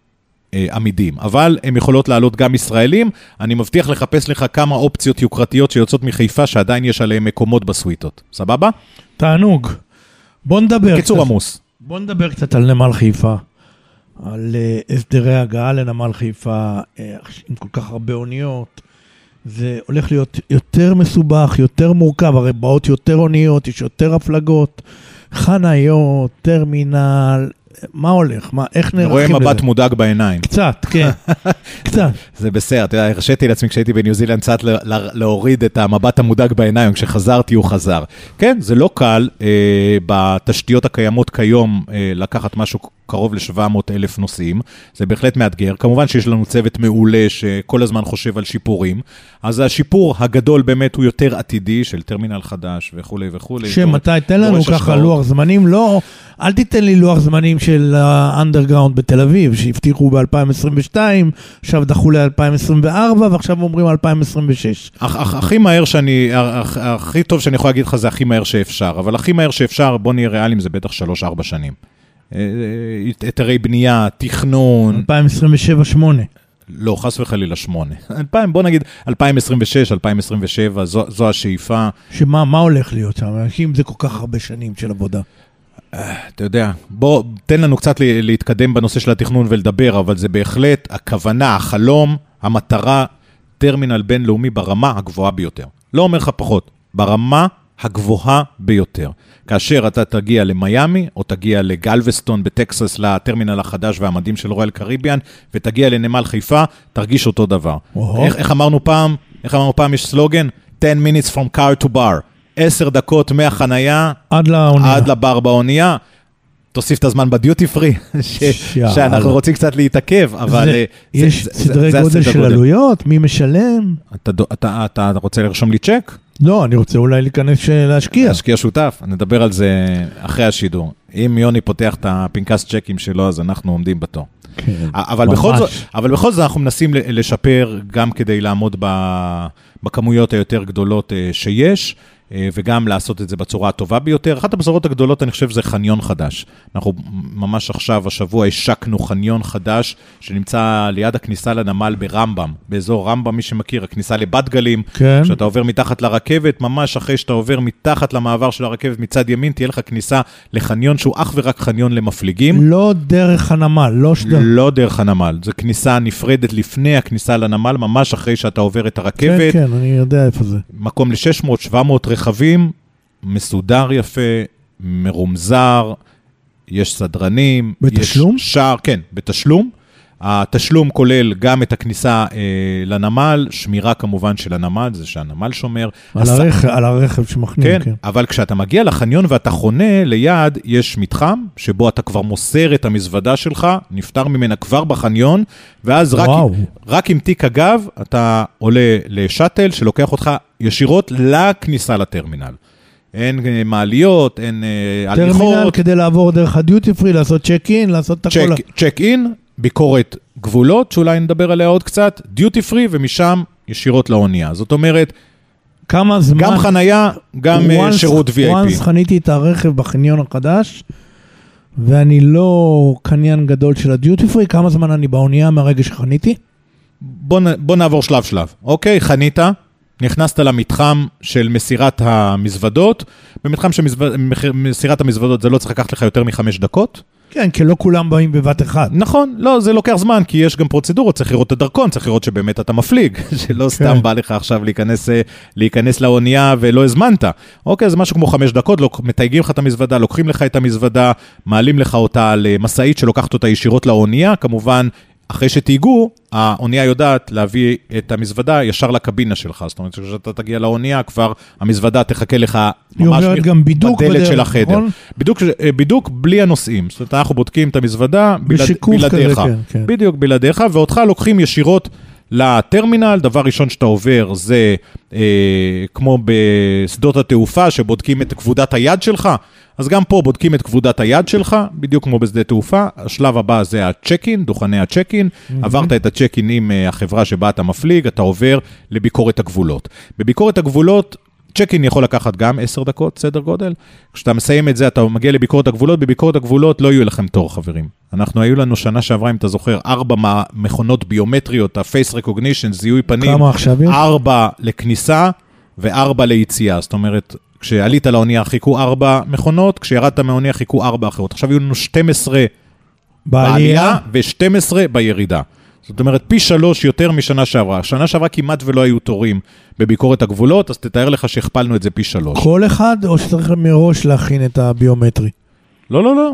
אה, 0.54 0.68
עמידים, 0.74 1.20
אבל 1.20 1.58
הן 1.64 1.78
יכולות 1.78 2.10
לעלות 2.10 2.36
גם 2.36 2.56
ישראלים. 2.56 3.10
אני 3.40 3.56
מבטיח 3.56 3.90
לחפש 3.90 4.30
לך 4.30 4.46
כמה 4.54 4.76
אופציות 4.76 5.22
יוקרתיות 5.22 5.72
שיוצאות 5.72 6.04
מחיפה, 6.04 6.48
שעדיין 6.48 6.86
יש 6.86 7.02
עליהן 7.02 7.24
מקומות 7.24 7.66
בסוויטות. 7.66 8.22
סבבה? 8.34 8.70
תענוג. 9.18 9.68
בוא 10.46 10.62
נדבר 10.62 10.96
קיצור 10.96 11.18
קצת- 11.18 11.26
עמוס. 11.26 11.62
בוא 11.80 12.00
נדבר 12.00 12.30
קצת 12.30 12.56
על 12.56 12.74
נמל 12.74 12.94
חיפה, 12.94 13.36
על 14.24 14.56
uh, 14.90 14.94
הסדרי 14.94 15.36
הגעה 15.36 15.74
לנמל 15.74 16.14
חיפה, 16.14 16.80
uh, 16.80 17.00
עם 17.50 17.56
כל 17.56 17.68
כך 17.74 17.90
הרבה 17.90 18.14
אוניות. 18.14 18.82
זה 19.46 19.80
הולך 19.88 20.12
להיות 20.12 20.40
יותר 20.50 20.94
מסובך, 20.94 21.56
יותר 21.60 21.94
מורכב, 21.94 22.36
הרי 22.36 22.54
באות 22.54 22.88
יותר 22.88 23.16
אוניות, 23.16 23.68
יש 23.68 23.82
יותר 23.82 24.14
הפלגות, 24.14 24.82
חניות, 25.34 26.32
טרמינל, 26.42 27.50
מה 27.94 28.10
הולך? 28.10 28.50
מה, 28.54 28.66
איך 28.76 28.94
רואה 28.94 29.06
נערכים 29.06 29.36
לזה? 29.36 29.46
מבט 29.46 29.62
מודאג 29.62 29.94
בעיניים. 29.94 30.42
קצת, 30.42 30.86
כן, 30.90 31.10
קצת. 31.86 32.10
זה 32.38 32.52
בסדר, 32.52 32.84
אתה 32.84 32.98
יודע, 32.98 33.10
הרשיתי 33.10 33.48
לעצמי 33.48 33.70
כשהייתי 33.70 33.94
בניו 33.94 34.14
זילנד 34.14 34.40
קצת 34.40 34.60
להוריד 35.14 35.64
את 35.64 35.78
המבט 35.78 36.20
המודאג 36.20 36.54
בעיניים, 36.54 36.94
כשחזרתי 36.94 37.56
הוא 37.56 37.66
חזר. 37.66 38.04
כן, 38.38 38.58
זה 38.62 38.76
לא 38.76 38.90
קל 38.94 39.30
אה, 39.42 39.98
בתשתיות 40.06 40.86
הקיימות 40.86 41.30
כיום 41.30 41.84
אה, 41.92 42.12
לקחת 42.16 42.58
משהו 42.58 42.80
קרוב 43.10 43.34
ל-700 43.36 43.60
אלף 43.92 44.20
נוסעים, 44.20 44.62
זה 44.96 45.06
בהחלט 45.06 45.38
מאתגר. 45.38 45.74
כמובן 45.80 46.08
שיש 46.08 46.28
לנו 46.28 46.46
צוות 46.46 46.80
מעולה 46.80 47.26
שכל 47.30 47.84
הזמן 47.84 48.02
חושב 48.06 48.38
על 48.38 48.44
שיפורים, 48.44 49.02
אז 49.44 49.60
השיפור 49.60 50.16
הגדול 50.20 50.62
באמת 50.62 50.96
הוא 50.96 51.06
יותר 51.06 51.36
עתידי, 51.36 51.84
של 51.84 52.02
טרמינל 52.02 52.42
חדש 52.42 52.92
וכולי 52.94 53.28
וכולי. 53.32 53.70
שמתי, 53.70 54.12
תן 54.26 54.42
לנו 54.42 54.64
ככה 54.64 54.76
השקעות. 54.76 55.00
לוח 55.00 55.22
זמנים, 55.22 55.68
לא, 55.68 56.02
אל 56.42 56.52
תיתן 56.54 56.84
לי 56.84 56.96
לוח 56.96 57.20
זמנים 57.20 57.60
של 57.60 57.94
האנדרגראונד 57.98 58.96
בתל 58.96 59.20
אביב, 59.20 59.56
שהבטיחו 59.56 60.10
ב-2022, 60.10 60.98
עכשיו 61.64 61.86
דחו 61.86 62.12
ל-2024, 62.12 62.86
ועכשיו 63.32 63.62
אומרים 63.62 63.88
2026. 63.88 64.92
הכ- 64.96 65.04
הכ- 65.04 65.06
הכי 65.38 65.58
מהר 65.58 65.86
שאני, 65.86 66.30
הכ- 66.34 66.80
הכי 66.80 67.24
טוב 67.24 67.40
שאני 67.42 67.56
יכול 67.56 67.70
להגיד 67.70 67.86
לך 67.86 67.96
זה 67.96 68.08
הכי 68.08 68.24
מהר 68.24 68.44
שאפשר, 68.44 68.96
אבל 69.00 69.16
הכי 69.16 69.32
מהר 69.34 69.52
שאפשר, 69.52 69.98
בוא 69.98 70.14
נהיה 70.14 70.30
ריאליים, 70.30 70.60
זה 70.60 70.70
בטח 70.70 70.92
3-4 70.92 70.94
שנים. 71.44 71.74
אה, 72.36 72.40
אה, 72.40 72.46
היתרי 73.26 73.58
בנייה, 73.58 74.08
תכנון, 74.18 75.04
2027-2028. 75.10 76.00
לא, 76.70 76.96
חס 76.96 77.20
וחלילה 77.20 77.56
8. 77.56 77.96
2000, 78.12 78.54
בוא 78.54 78.64
נגיד 78.64 78.84
2026, 79.08 79.92
2027, 79.92 80.86
זו, 80.86 81.06
זו 81.12 81.30
השאיפה. 81.30 81.90
שמה 82.12 82.46
מה 82.46 82.60
הולך 82.60 82.94
להיות 82.94 83.18
שם? 83.18 83.26
אנשים 83.44 83.76
זה 83.76 83.84
כל 83.84 83.94
כך 84.00 84.20
הרבה 84.20 84.40
שנים 84.40 84.74
של 84.78 84.90
עבודה. 84.92 85.22
אתה 85.90 86.44
יודע, 86.44 86.72
בוא, 86.90 87.24
תן 87.46 87.62
לנו 87.62 87.78
קצת 87.78 88.00
לה- 88.00 88.22
להתקדם 88.22 88.74
בנושא 88.74 89.00
של 89.00 89.12
התכנון 89.12 89.46
ולדבר, 89.50 90.00
אבל 90.00 90.18
זה 90.18 90.30
בהחלט 90.30 90.88
הכוונה, 90.92 91.56
החלום, 91.56 92.16
המטרה, 92.42 93.06
טרמינל 93.58 94.02
בינלאומי 94.02 94.50
ברמה 94.50 94.94
הגבוהה 94.98 95.32
ביותר. 95.32 95.66
לא 95.94 96.02
אומר 96.02 96.18
לך 96.18 96.32
פחות, 96.36 96.72
ברמה 96.94 97.48
הגבוהה 97.82 98.44
ביותר. 98.60 99.10
כאשר 99.48 99.84
אתה 99.88 100.06
תגיע 100.06 100.44
למיאמי, 100.44 101.08
או 101.16 101.24
תגיע 101.24 101.62
לגלווסטון 101.62 102.44
בטקסס, 102.44 103.00
לטרמינל 103.00 103.60
החדש 103.60 104.00
והמדהים 104.00 104.36
של 104.36 104.52
רויאל 104.52 104.70
קריביאן, 104.70 105.20
ותגיע 105.54 105.90
לנמל 105.90 106.24
חיפה, 106.24 106.64
תרגיש 106.94 107.28
אותו 107.28 107.46
דבר. 107.46 107.78
איך, 108.24 108.36
איך 108.36 108.52
אמרנו 108.52 108.84
פעם? 108.84 109.16
איך 109.44 109.56
אמרנו 109.56 109.76
פעם? 109.76 109.94
יש 109.94 110.06
סלוגן? 110.06 110.48
10 110.82 110.94
minutes 111.06 111.32
from 111.34 111.58
car 111.58 111.84
to 111.86 111.90
bar. 111.96 112.22
10 112.56 112.90
דקות 112.90 113.32
מהחנייה 113.32 114.12
עד 114.30 114.48
לאונייה. 114.48 114.96
עד 114.96 115.08
לבר 115.08 115.40
באונייה. 115.40 115.98
תוסיף 116.72 117.00
את 117.00 117.04
הזמן 117.04 117.30
בדיוטי 117.30 117.68
פרי, 117.68 117.94
ש-. 118.22 118.44
שאנחנו 118.74 119.32
רוצים 119.32 119.54
קצת 119.54 119.76
להתעכב, 119.76 120.32
אבל... 120.36 120.66
זה- 120.66 120.72
אה, 120.72 120.84
יש 121.14 121.44
זה- 121.44 121.50
זה- 121.54 121.64
סדרי 121.64 121.92
זה 121.92 122.02
גודל 122.02 122.22
של 122.22 122.44
עלויות? 122.44 123.06
מי 123.06 123.18
משלם? 123.18 123.96
אתה, 124.16 124.32
דו- 124.32 124.46
אתה, 124.54 124.86
אתה 124.86 125.12
רוצה 125.16 125.42
לרשום 125.44 125.72
לי 125.72 125.78
צ'ק? 125.78 126.12
לא, 126.42 126.66
אני 126.66 126.76
רוצה 126.76 126.98
אולי 126.98 127.22
להיכנס 127.22 127.60
ש- 127.60 127.70
להשקיע. 127.70 128.28
להשקיע 128.28 128.58
שותף, 128.58 129.02
נדבר 129.08 129.44
על 129.44 129.52
זה 129.52 129.86
אחרי 130.20 130.46
השידור. 130.46 130.94
אם 131.16 131.38
יוני 131.38 131.62
פותח 131.62 131.96
את 131.96 132.06
הפנקס 132.10 132.66
צ'קים 132.66 132.98
שלו, 133.00 133.28
אז 133.28 133.40
אנחנו 133.40 133.72
עומדים 133.72 134.00
בתור. 134.00 134.26
כן, 134.58 134.72
אבל 134.94 135.28
ממש. 135.28 135.38
בכל, 135.40 135.58
זאת, 135.58 135.70
אבל 135.96 136.12
בכל 136.12 136.32
זאת 136.32 136.44
אנחנו 136.44 136.60
מנסים 136.60 136.94
לשפר 136.94 137.80
גם 137.88 138.12
כדי 138.12 138.42
לעמוד 138.42 138.76
בכמויות 139.84 140.34
היותר 140.34 140.64
גדולות 140.64 141.14
אה, 141.14 141.30
שיש, 141.32 141.96
אה, 141.96 142.00
וגם 142.32 142.88
לעשות 142.88 143.22
את 143.22 143.30
זה 143.30 143.38
בצורה 143.38 143.70
הטובה 143.70 144.00
ביותר. 144.00 144.38
אחת 144.38 144.54
הבשורות 144.54 144.86
הגדולות, 144.86 145.24
אני 145.24 145.32
חושב, 145.32 145.52
זה 145.52 145.62
חניון 145.62 146.02
חדש. 146.02 146.46
אנחנו 146.76 146.94
ממש 147.34 147.70
עכשיו, 147.70 148.04
השבוע, 148.08 148.46
השקנו 148.46 149.00
חניון 149.00 149.44
חדש 149.44 149.96
שנמצא 150.20 150.90
ליד 150.94 151.16
הכניסה 151.16 151.54
לנמל 151.54 151.96
ברמב"ם, 152.00 152.54
באזור 152.70 153.10
רמב"ם, 153.10 153.36
מי 153.36 153.42
שמכיר, 153.42 153.84
הכניסה 153.84 154.18
לבת 154.18 154.50
גלים. 154.50 154.84
כן. 154.94 155.22
כשאתה 155.24 155.44
עובר 155.44 155.64
מתחת 155.64 156.02
לרכבת, 156.02 156.62
ממש 156.62 156.98
אחרי 156.98 157.18
שאתה 157.18 157.34
עובר 157.34 157.60
מתחת 157.60 158.14
למעבר 158.14 158.52
של 158.52 158.66
הרכבת 158.66 159.00
מצד 159.00 159.30
ימין, 159.30 159.52
תהיה 159.52 159.68
לך 159.68 159.80
כניסה 159.86 160.22
לחניון 160.54 160.98
שהוא 160.98 161.14
אך 161.18 161.32
ורק 161.36 161.60
חניון 161.60 161.92
למפליגים. 161.92 162.62
לא 162.62 162.94
דרך 163.08 163.52
הנמל, 163.52 163.90
לא 163.90 164.16
שדר... 164.16 164.40
לא 164.42 164.70
דרך 164.70 165.00
הנמל, 165.00 165.40
זו 165.44 165.52
כניסה 165.58 166.00
נפרדת 166.00 166.54
לפני 166.54 166.98
הכניסה 166.98 167.38
לנמל, 167.38 167.78
ממש 167.78 168.14
אחרי 168.14 168.36
שאתה 168.36 168.62
עובר 168.62 168.88
את 168.88 168.96
כן, 168.96 169.02
הרכבת. 169.02 169.54
כן, 169.54 169.74
אני 169.74 169.88
יודע 169.88 170.26
איפה 170.26 170.44
זה. 170.44 170.58
מקום 170.74 171.12
ל-600-700 171.12 171.76
רכבים, 172.08 172.19
מסודר 173.24 173.94
יפה, 173.94 174.22
מרומזר, 174.80 175.94
יש 176.68 176.96
סדרנים. 176.96 177.74
בתשלום? 177.82 178.36
יש 178.36 178.54
שער, 178.54 178.76
כן, 178.84 179.00
בתשלום. 179.14 179.70
התשלום 180.22 180.90
כולל 180.90 181.34
גם 181.34 181.64
את 181.64 181.74
הכניסה 181.74 182.26
אה, 182.34 182.38
לנמל, 182.86 183.48
שמירה 183.52 183.94
כמובן 183.94 184.38
של 184.38 184.54
הנמל, 184.54 184.90
זה 184.94 185.08
שהנמל 185.08 185.52
שומר. 185.52 185.90
על 186.16 186.22
הס- 186.22 186.30
הרכב, 186.30 186.68
על 186.68 186.86
הרכב 186.86 187.26
שמחנים, 187.26 187.68
כן, 187.68 187.80
כן. 187.84 187.94
אבל 188.04 188.26
כשאתה 188.26 188.56
מגיע 188.56 188.84
לחניון 188.84 189.26
ואתה 189.30 189.50
חונה, 189.52 190.04
ליד 190.04 190.58
יש 190.66 190.98
מתחם 190.98 191.40
שבו 191.58 191.90
אתה 191.90 192.02
כבר 192.02 192.22
מוסר 192.22 192.76
את 192.76 192.86
המזוודה 192.86 193.38
שלך, 193.38 193.68
נפטר 193.92 194.28
ממנה 194.28 194.56
כבר 194.56 194.84
בחניון, 194.84 195.44
ואז 195.84 196.14
רק. 196.14 196.30
רק 196.88 197.10
עם 197.10 197.20
תיק 197.20 197.44
הגב 197.46 197.82
אתה 198.02 198.44
עולה 198.58 198.98
לשאטל 199.08 199.72
שלוקח 199.72 200.12
אותך 200.12 200.32
ישירות 200.60 201.12
לכניסה 201.16 201.98
לטרמינל. 201.98 202.54
אין 203.14 203.46
אה, 203.46 203.62
מעליות, 203.66 204.40
אין 204.40 204.64
אה, 204.64 205.16
טרמינל 205.16 205.34
הליכות, 205.34 205.74
כדי 205.76 205.96
לעבור 205.96 206.32
דרך 206.32 206.58
הדיוטי 206.58 206.94
פרי, 206.94 207.14
לעשות 207.14 207.44
צ'ק 207.44 207.66
אין, 207.70 207.90
לעשות 207.90 208.22
את 208.22 208.26
הכל. 208.26 208.54
צ'ק 208.78 209.02
אין, 209.02 209.34
ביקורת 209.62 210.16
גבולות, 210.42 210.92
שאולי 210.92 211.20
נדבר 211.20 211.52
עליה 211.52 211.68
עוד 211.68 211.84
קצת, 211.84 212.22
דיוטי 212.34 212.62
פרי, 212.62 212.88
ומשם 212.92 213.44
ישירות 213.68 214.10
לאונייה. 214.10 214.54
זאת 214.54 214.72
אומרת, 214.72 215.14
כמה 215.90 216.22
זמן... 216.22 216.42
גם 216.42 216.58
חנייה, 216.58 217.12
גם 217.42 217.72
אה, 217.72 217.90
once- 217.90 217.94
שירות 217.94 218.30
VIP. 218.30 218.34
once 218.34 218.84
חניתי 218.84 219.18
את 219.18 219.30
הרכב 219.30 219.70
בחניון 219.70 220.20
החדש, 220.20 220.84
ואני 221.78 222.20
לא 222.20 222.96
קניין 223.02 223.48
גדול 223.48 223.76
של 223.76 223.92
הדיוטי 223.92 224.28
פרי, 224.28 224.48
כמה 224.48 224.70
זמן 224.70 224.92
אני 224.92 225.08
באונייה 225.08 225.52
מהרגע 225.52 225.84
שחניתי? 225.84 226.36
בוא, 227.02 227.40
בוא 227.60 227.76
נעבור 227.76 228.04
שלב-שלב. 228.04 228.54
אוקיי, 228.64 229.02
חנית, 229.02 229.40
נכנסת 230.02 230.40
למתחם 230.40 231.06
של 231.22 231.50
מסירת 231.50 232.02
המזוודות. 232.06 233.04
במתחם 233.44 233.72
של 233.72 233.84
מסירת 234.54 235.02
המזוודות 235.02 235.42
זה 235.42 235.50
לא 235.50 235.58
צריך 235.58 235.72
לקחת 235.72 235.94
לך 235.94 236.02
יותר 236.02 236.24
מחמש 236.24 236.60
דקות. 236.60 237.02
כן, 237.32 237.50
כי 237.50 237.64
לא 237.64 237.76
כולם 237.80 238.10
באים 238.10 238.32
בבת 238.32 238.62
אחת. 238.62 238.90
נכון, 238.94 239.36
לא, 239.38 239.60
זה 239.60 239.74
לוקח 239.74 239.96
זמן, 239.96 240.24
כי 240.28 240.38
יש 240.38 240.58
גם 240.58 240.68
פרוצדורות, 240.68 241.16
צריך 241.16 241.32
לראות 241.32 241.48
את 241.48 241.52
הדרכון, 241.52 241.90
צריך 241.90 242.08
לראות 242.08 242.24
שבאמת 242.24 242.60
אתה 242.60 242.74
מפליג, 242.74 243.18
שלא 243.48 243.70
סתם 243.70 244.02
בא 244.02 244.14
לך 244.14 244.32
עכשיו 244.32 244.64
להיכנס, 244.64 245.10
אה, 245.10 245.22
להיכנס 245.56 246.02
לאונייה 246.02 246.56
ולא 246.60 246.84
הזמנת. 246.84 247.24
אוקיי, 247.66 247.90
זה 247.90 247.98
משהו 247.98 248.16
כמו 248.16 248.28
חמש 248.28 248.52
דקות, 248.52 248.82
לוק, 248.82 249.02
מתייגים 249.04 249.40
לך 249.40 249.52
את 249.52 249.58
המזוודה, 249.58 249.98
לוקחים 249.98 250.30
לך 250.30 250.44
את 250.44 250.56
המזוודה, 250.56 251.12
מעלים 251.46 251.80
לך 251.80 251.96
אותה 251.96 252.32
על 252.32 252.48
אה, 252.48 252.56
משאית 252.60 252.98
שלוקחת 252.98 253.34
אותה 253.34 253.48
ישירות 253.48 253.86
לאונייה, 253.86 254.36
כמובן 254.36 254.88
אחרי 255.32 255.50
שתהיגו, 255.50 256.10
האונייה 256.32 256.86
יודעת 256.86 257.32
להביא 257.32 257.78
את 257.98 258.12
המזוודה 258.12 258.64
ישר 258.64 258.92
לקבינה 258.92 259.36
שלך. 259.36 259.66
זאת 259.68 259.80
אומרת, 259.80 260.00
כשאתה 260.00 260.34
תגיע 260.34 260.60
לאונייה, 260.60 261.04
כבר 261.04 261.34
המזוודה 261.60 262.04
תחכה 262.04 262.38
לך 262.38 262.60
ממש 263.00 263.24
עוברת 263.24 263.44
גם 263.44 263.66
בידוק 263.66 264.02
בדלת 264.02 264.16
בדרך, 264.16 264.28
של 264.28 264.40
החדר. 264.40 264.72
נכון? 264.72 264.90
בידוק, 265.18 265.44
אה, 265.44 265.72
בידוק 265.72 266.10
בלי 266.14 266.42
הנוסעים. 266.42 266.90
זאת 266.90 267.00
אומרת, 267.00 267.14
אנחנו 267.14 267.36
בודקים 267.36 267.70
את 267.70 267.76
המזוודה 267.76 268.36
בלעד, 268.42 268.62
בשיקוף 268.62 268.96
כזה, 268.96 269.10
בלעדיך. 269.10 269.40
כן, 269.40 269.56
כן. 269.70 269.86
בדיוק, 269.86 270.16
בלעדיך, 270.16 270.64
ואותך 270.72 271.02
לוקחים 271.08 271.40
ישירות 271.40 271.90
לטרמינל. 272.32 273.20
דבר 273.22 273.42
ראשון 273.46 273.70
שאתה 273.70 273.86
עובר 273.86 274.34
זה 274.34 274.76
אה, 275.14 275.86
כמו 275.94 276.18
בשדות 276.26 277.18
התעופה, 277.18 277.72
שבודקים 277.72 278.22
את 278.22 278.34
כבודת 278.34 278.74
היד 278.74 279.04
שלך. 279.04 279.30
אז 279.80 279.88
גם 279.88 280.04
פה 280.04 280.22
בודקים 280.22 280.56
את 280.56 280.62
כבודת 280.62 281.00
היד 281.00 281.28
שלך, 281.28 281.56
בדיוק 281.74 282.04
כמו 282.04 282.20
בשדה 282.20 282.44
תעופה. 282.44 282.88
השלב 282.98 283.38
הבא 283.38 283.64
זה 283.64 283.88
הצ'ק-אין, 283.88 284.46
דוכני 284.46 284.80
הצ'ק-אין. 284.80 285.30
עברת 285.62 285.94
את 285.94 286.06
הצ'ק-אין 286.06 286.50
עם 286.50 286.72
אה, 286.72 286.90
החברה 286.90 287.26
שבה 287.26 287.50
אתה 287.50 287.64
מפליג, 287.64 288.08
אתה 288.08 288.22
עובר 288.22 288.60
לביקורת 288.92 289.40
הגבולות. 289.40 289.90
בביקורת 290.18 290.58
הגבולות, 290.58 291.16
צ'ק-אין 291.56 291.84
יכול 291.84 292.04
לקחת 292.04 292.36
גם 292.36 292.60
10 292.60 292.84
דקות, 292.84 293.20
סדר 293.20 293.40
גודל. 293.40 293.74
כשאתה 294.14 294.34
מסיים 294.34 294.70
את 294.70 294.78
זה, 294.78 294.88
אתה 294.88 295.04
מגיע 295.04 295.32
לביקורת 295.32 295.68
הגבולות, 295.68 296.00
בביקורת 296.00 296.36
הגבולות 296.36 296.82
לא 296.82 296.92
יהיו 296.92 297.06
לכם 297.06 297.28
תור, 297.28 297.54
חברים. 297.54 297.88
אנחנו, 298.14 298.42
היו 298.42 298.56
לנו 298.56 298.76
שנה 298.76 299.02
שעברה, 299.02 299.30
אם 299.30 299.36
אתה 299.36 299.48
זוכר, 299.48 299.80
ארבע 299.86 300.16
מכונות 300.54 301.06
ביומטריות, 301.08 301.78
ה-face 301.78 302.14
recognition, 302.14 302.72
זיהוי 302.72 303.02
פנים. 303.02 303.38
כמה 303.38 303.50
עכשיו 303.50 303.84
יש? 303.84 303.90
ארבע 303.90 304.50
לכניסה 304.60 305.30
וארבע 305.78 306.26
ליציאה. 306.26 306.82
זאת 306.82 306.94
אומרת, 306.94 307.36
כשעלית 307.60 308.08
לאונייה 308.08 308.44
חיכו 308.44 308.80
ארבע 308.80 309.22
מכונות, 309.28 309.80
כשירדת 309.80 310.20
מהאונייה 310.20 310.54
חיכו 310.54 310.84
ארבע 310.84 311.08
אחרות. 311.08 311.32
עכשיו 311.32 311.50
יהיו 311.50 311.60
לנו 311.60 311.76
12 311.76 312.46
בעלייה 313.26 313.98
ו-12 314.14 314.74
בירידה. 314.92 315.42
זאת 315.88 316.00
אומרת, 316.00 316.24
פי 316.28 316.40
שלוש 316.40 316.86
יותר 316.86 317.12
משנה 317.12 317.46
שעברה. 317.46 317.84
שנה 317.84 318.08
שעברה 318.08 318.30
כמעט 318.30 318.64
ולא 318.66 318.82
היו 318.82 319.00
תורים 319.00 319.40
בביקורת 319.80 320.22
הגבולות, 320.22 320.70
אז 320.70 320.78
תתאר 320.78 321.10
לך 321.10 321.30
שהכפלנו 321.30 321.76
את 321.76 321.84
זה 321.84 321.90
פי 321.90 322.04
שלוש. 322.04 322.40
כל 322.44 322.66
אחד, 322.66 322.98
או 323.06 323.18
שצריך 323.18 323.52
מראש 323.58 324.06
להכין 324.06 324.46
את 324.46 324.58
הביומטרי? 324.58 325.30
לא, 325.90 326.04
לא, 326.04 326.16
לא. 326.16 326.34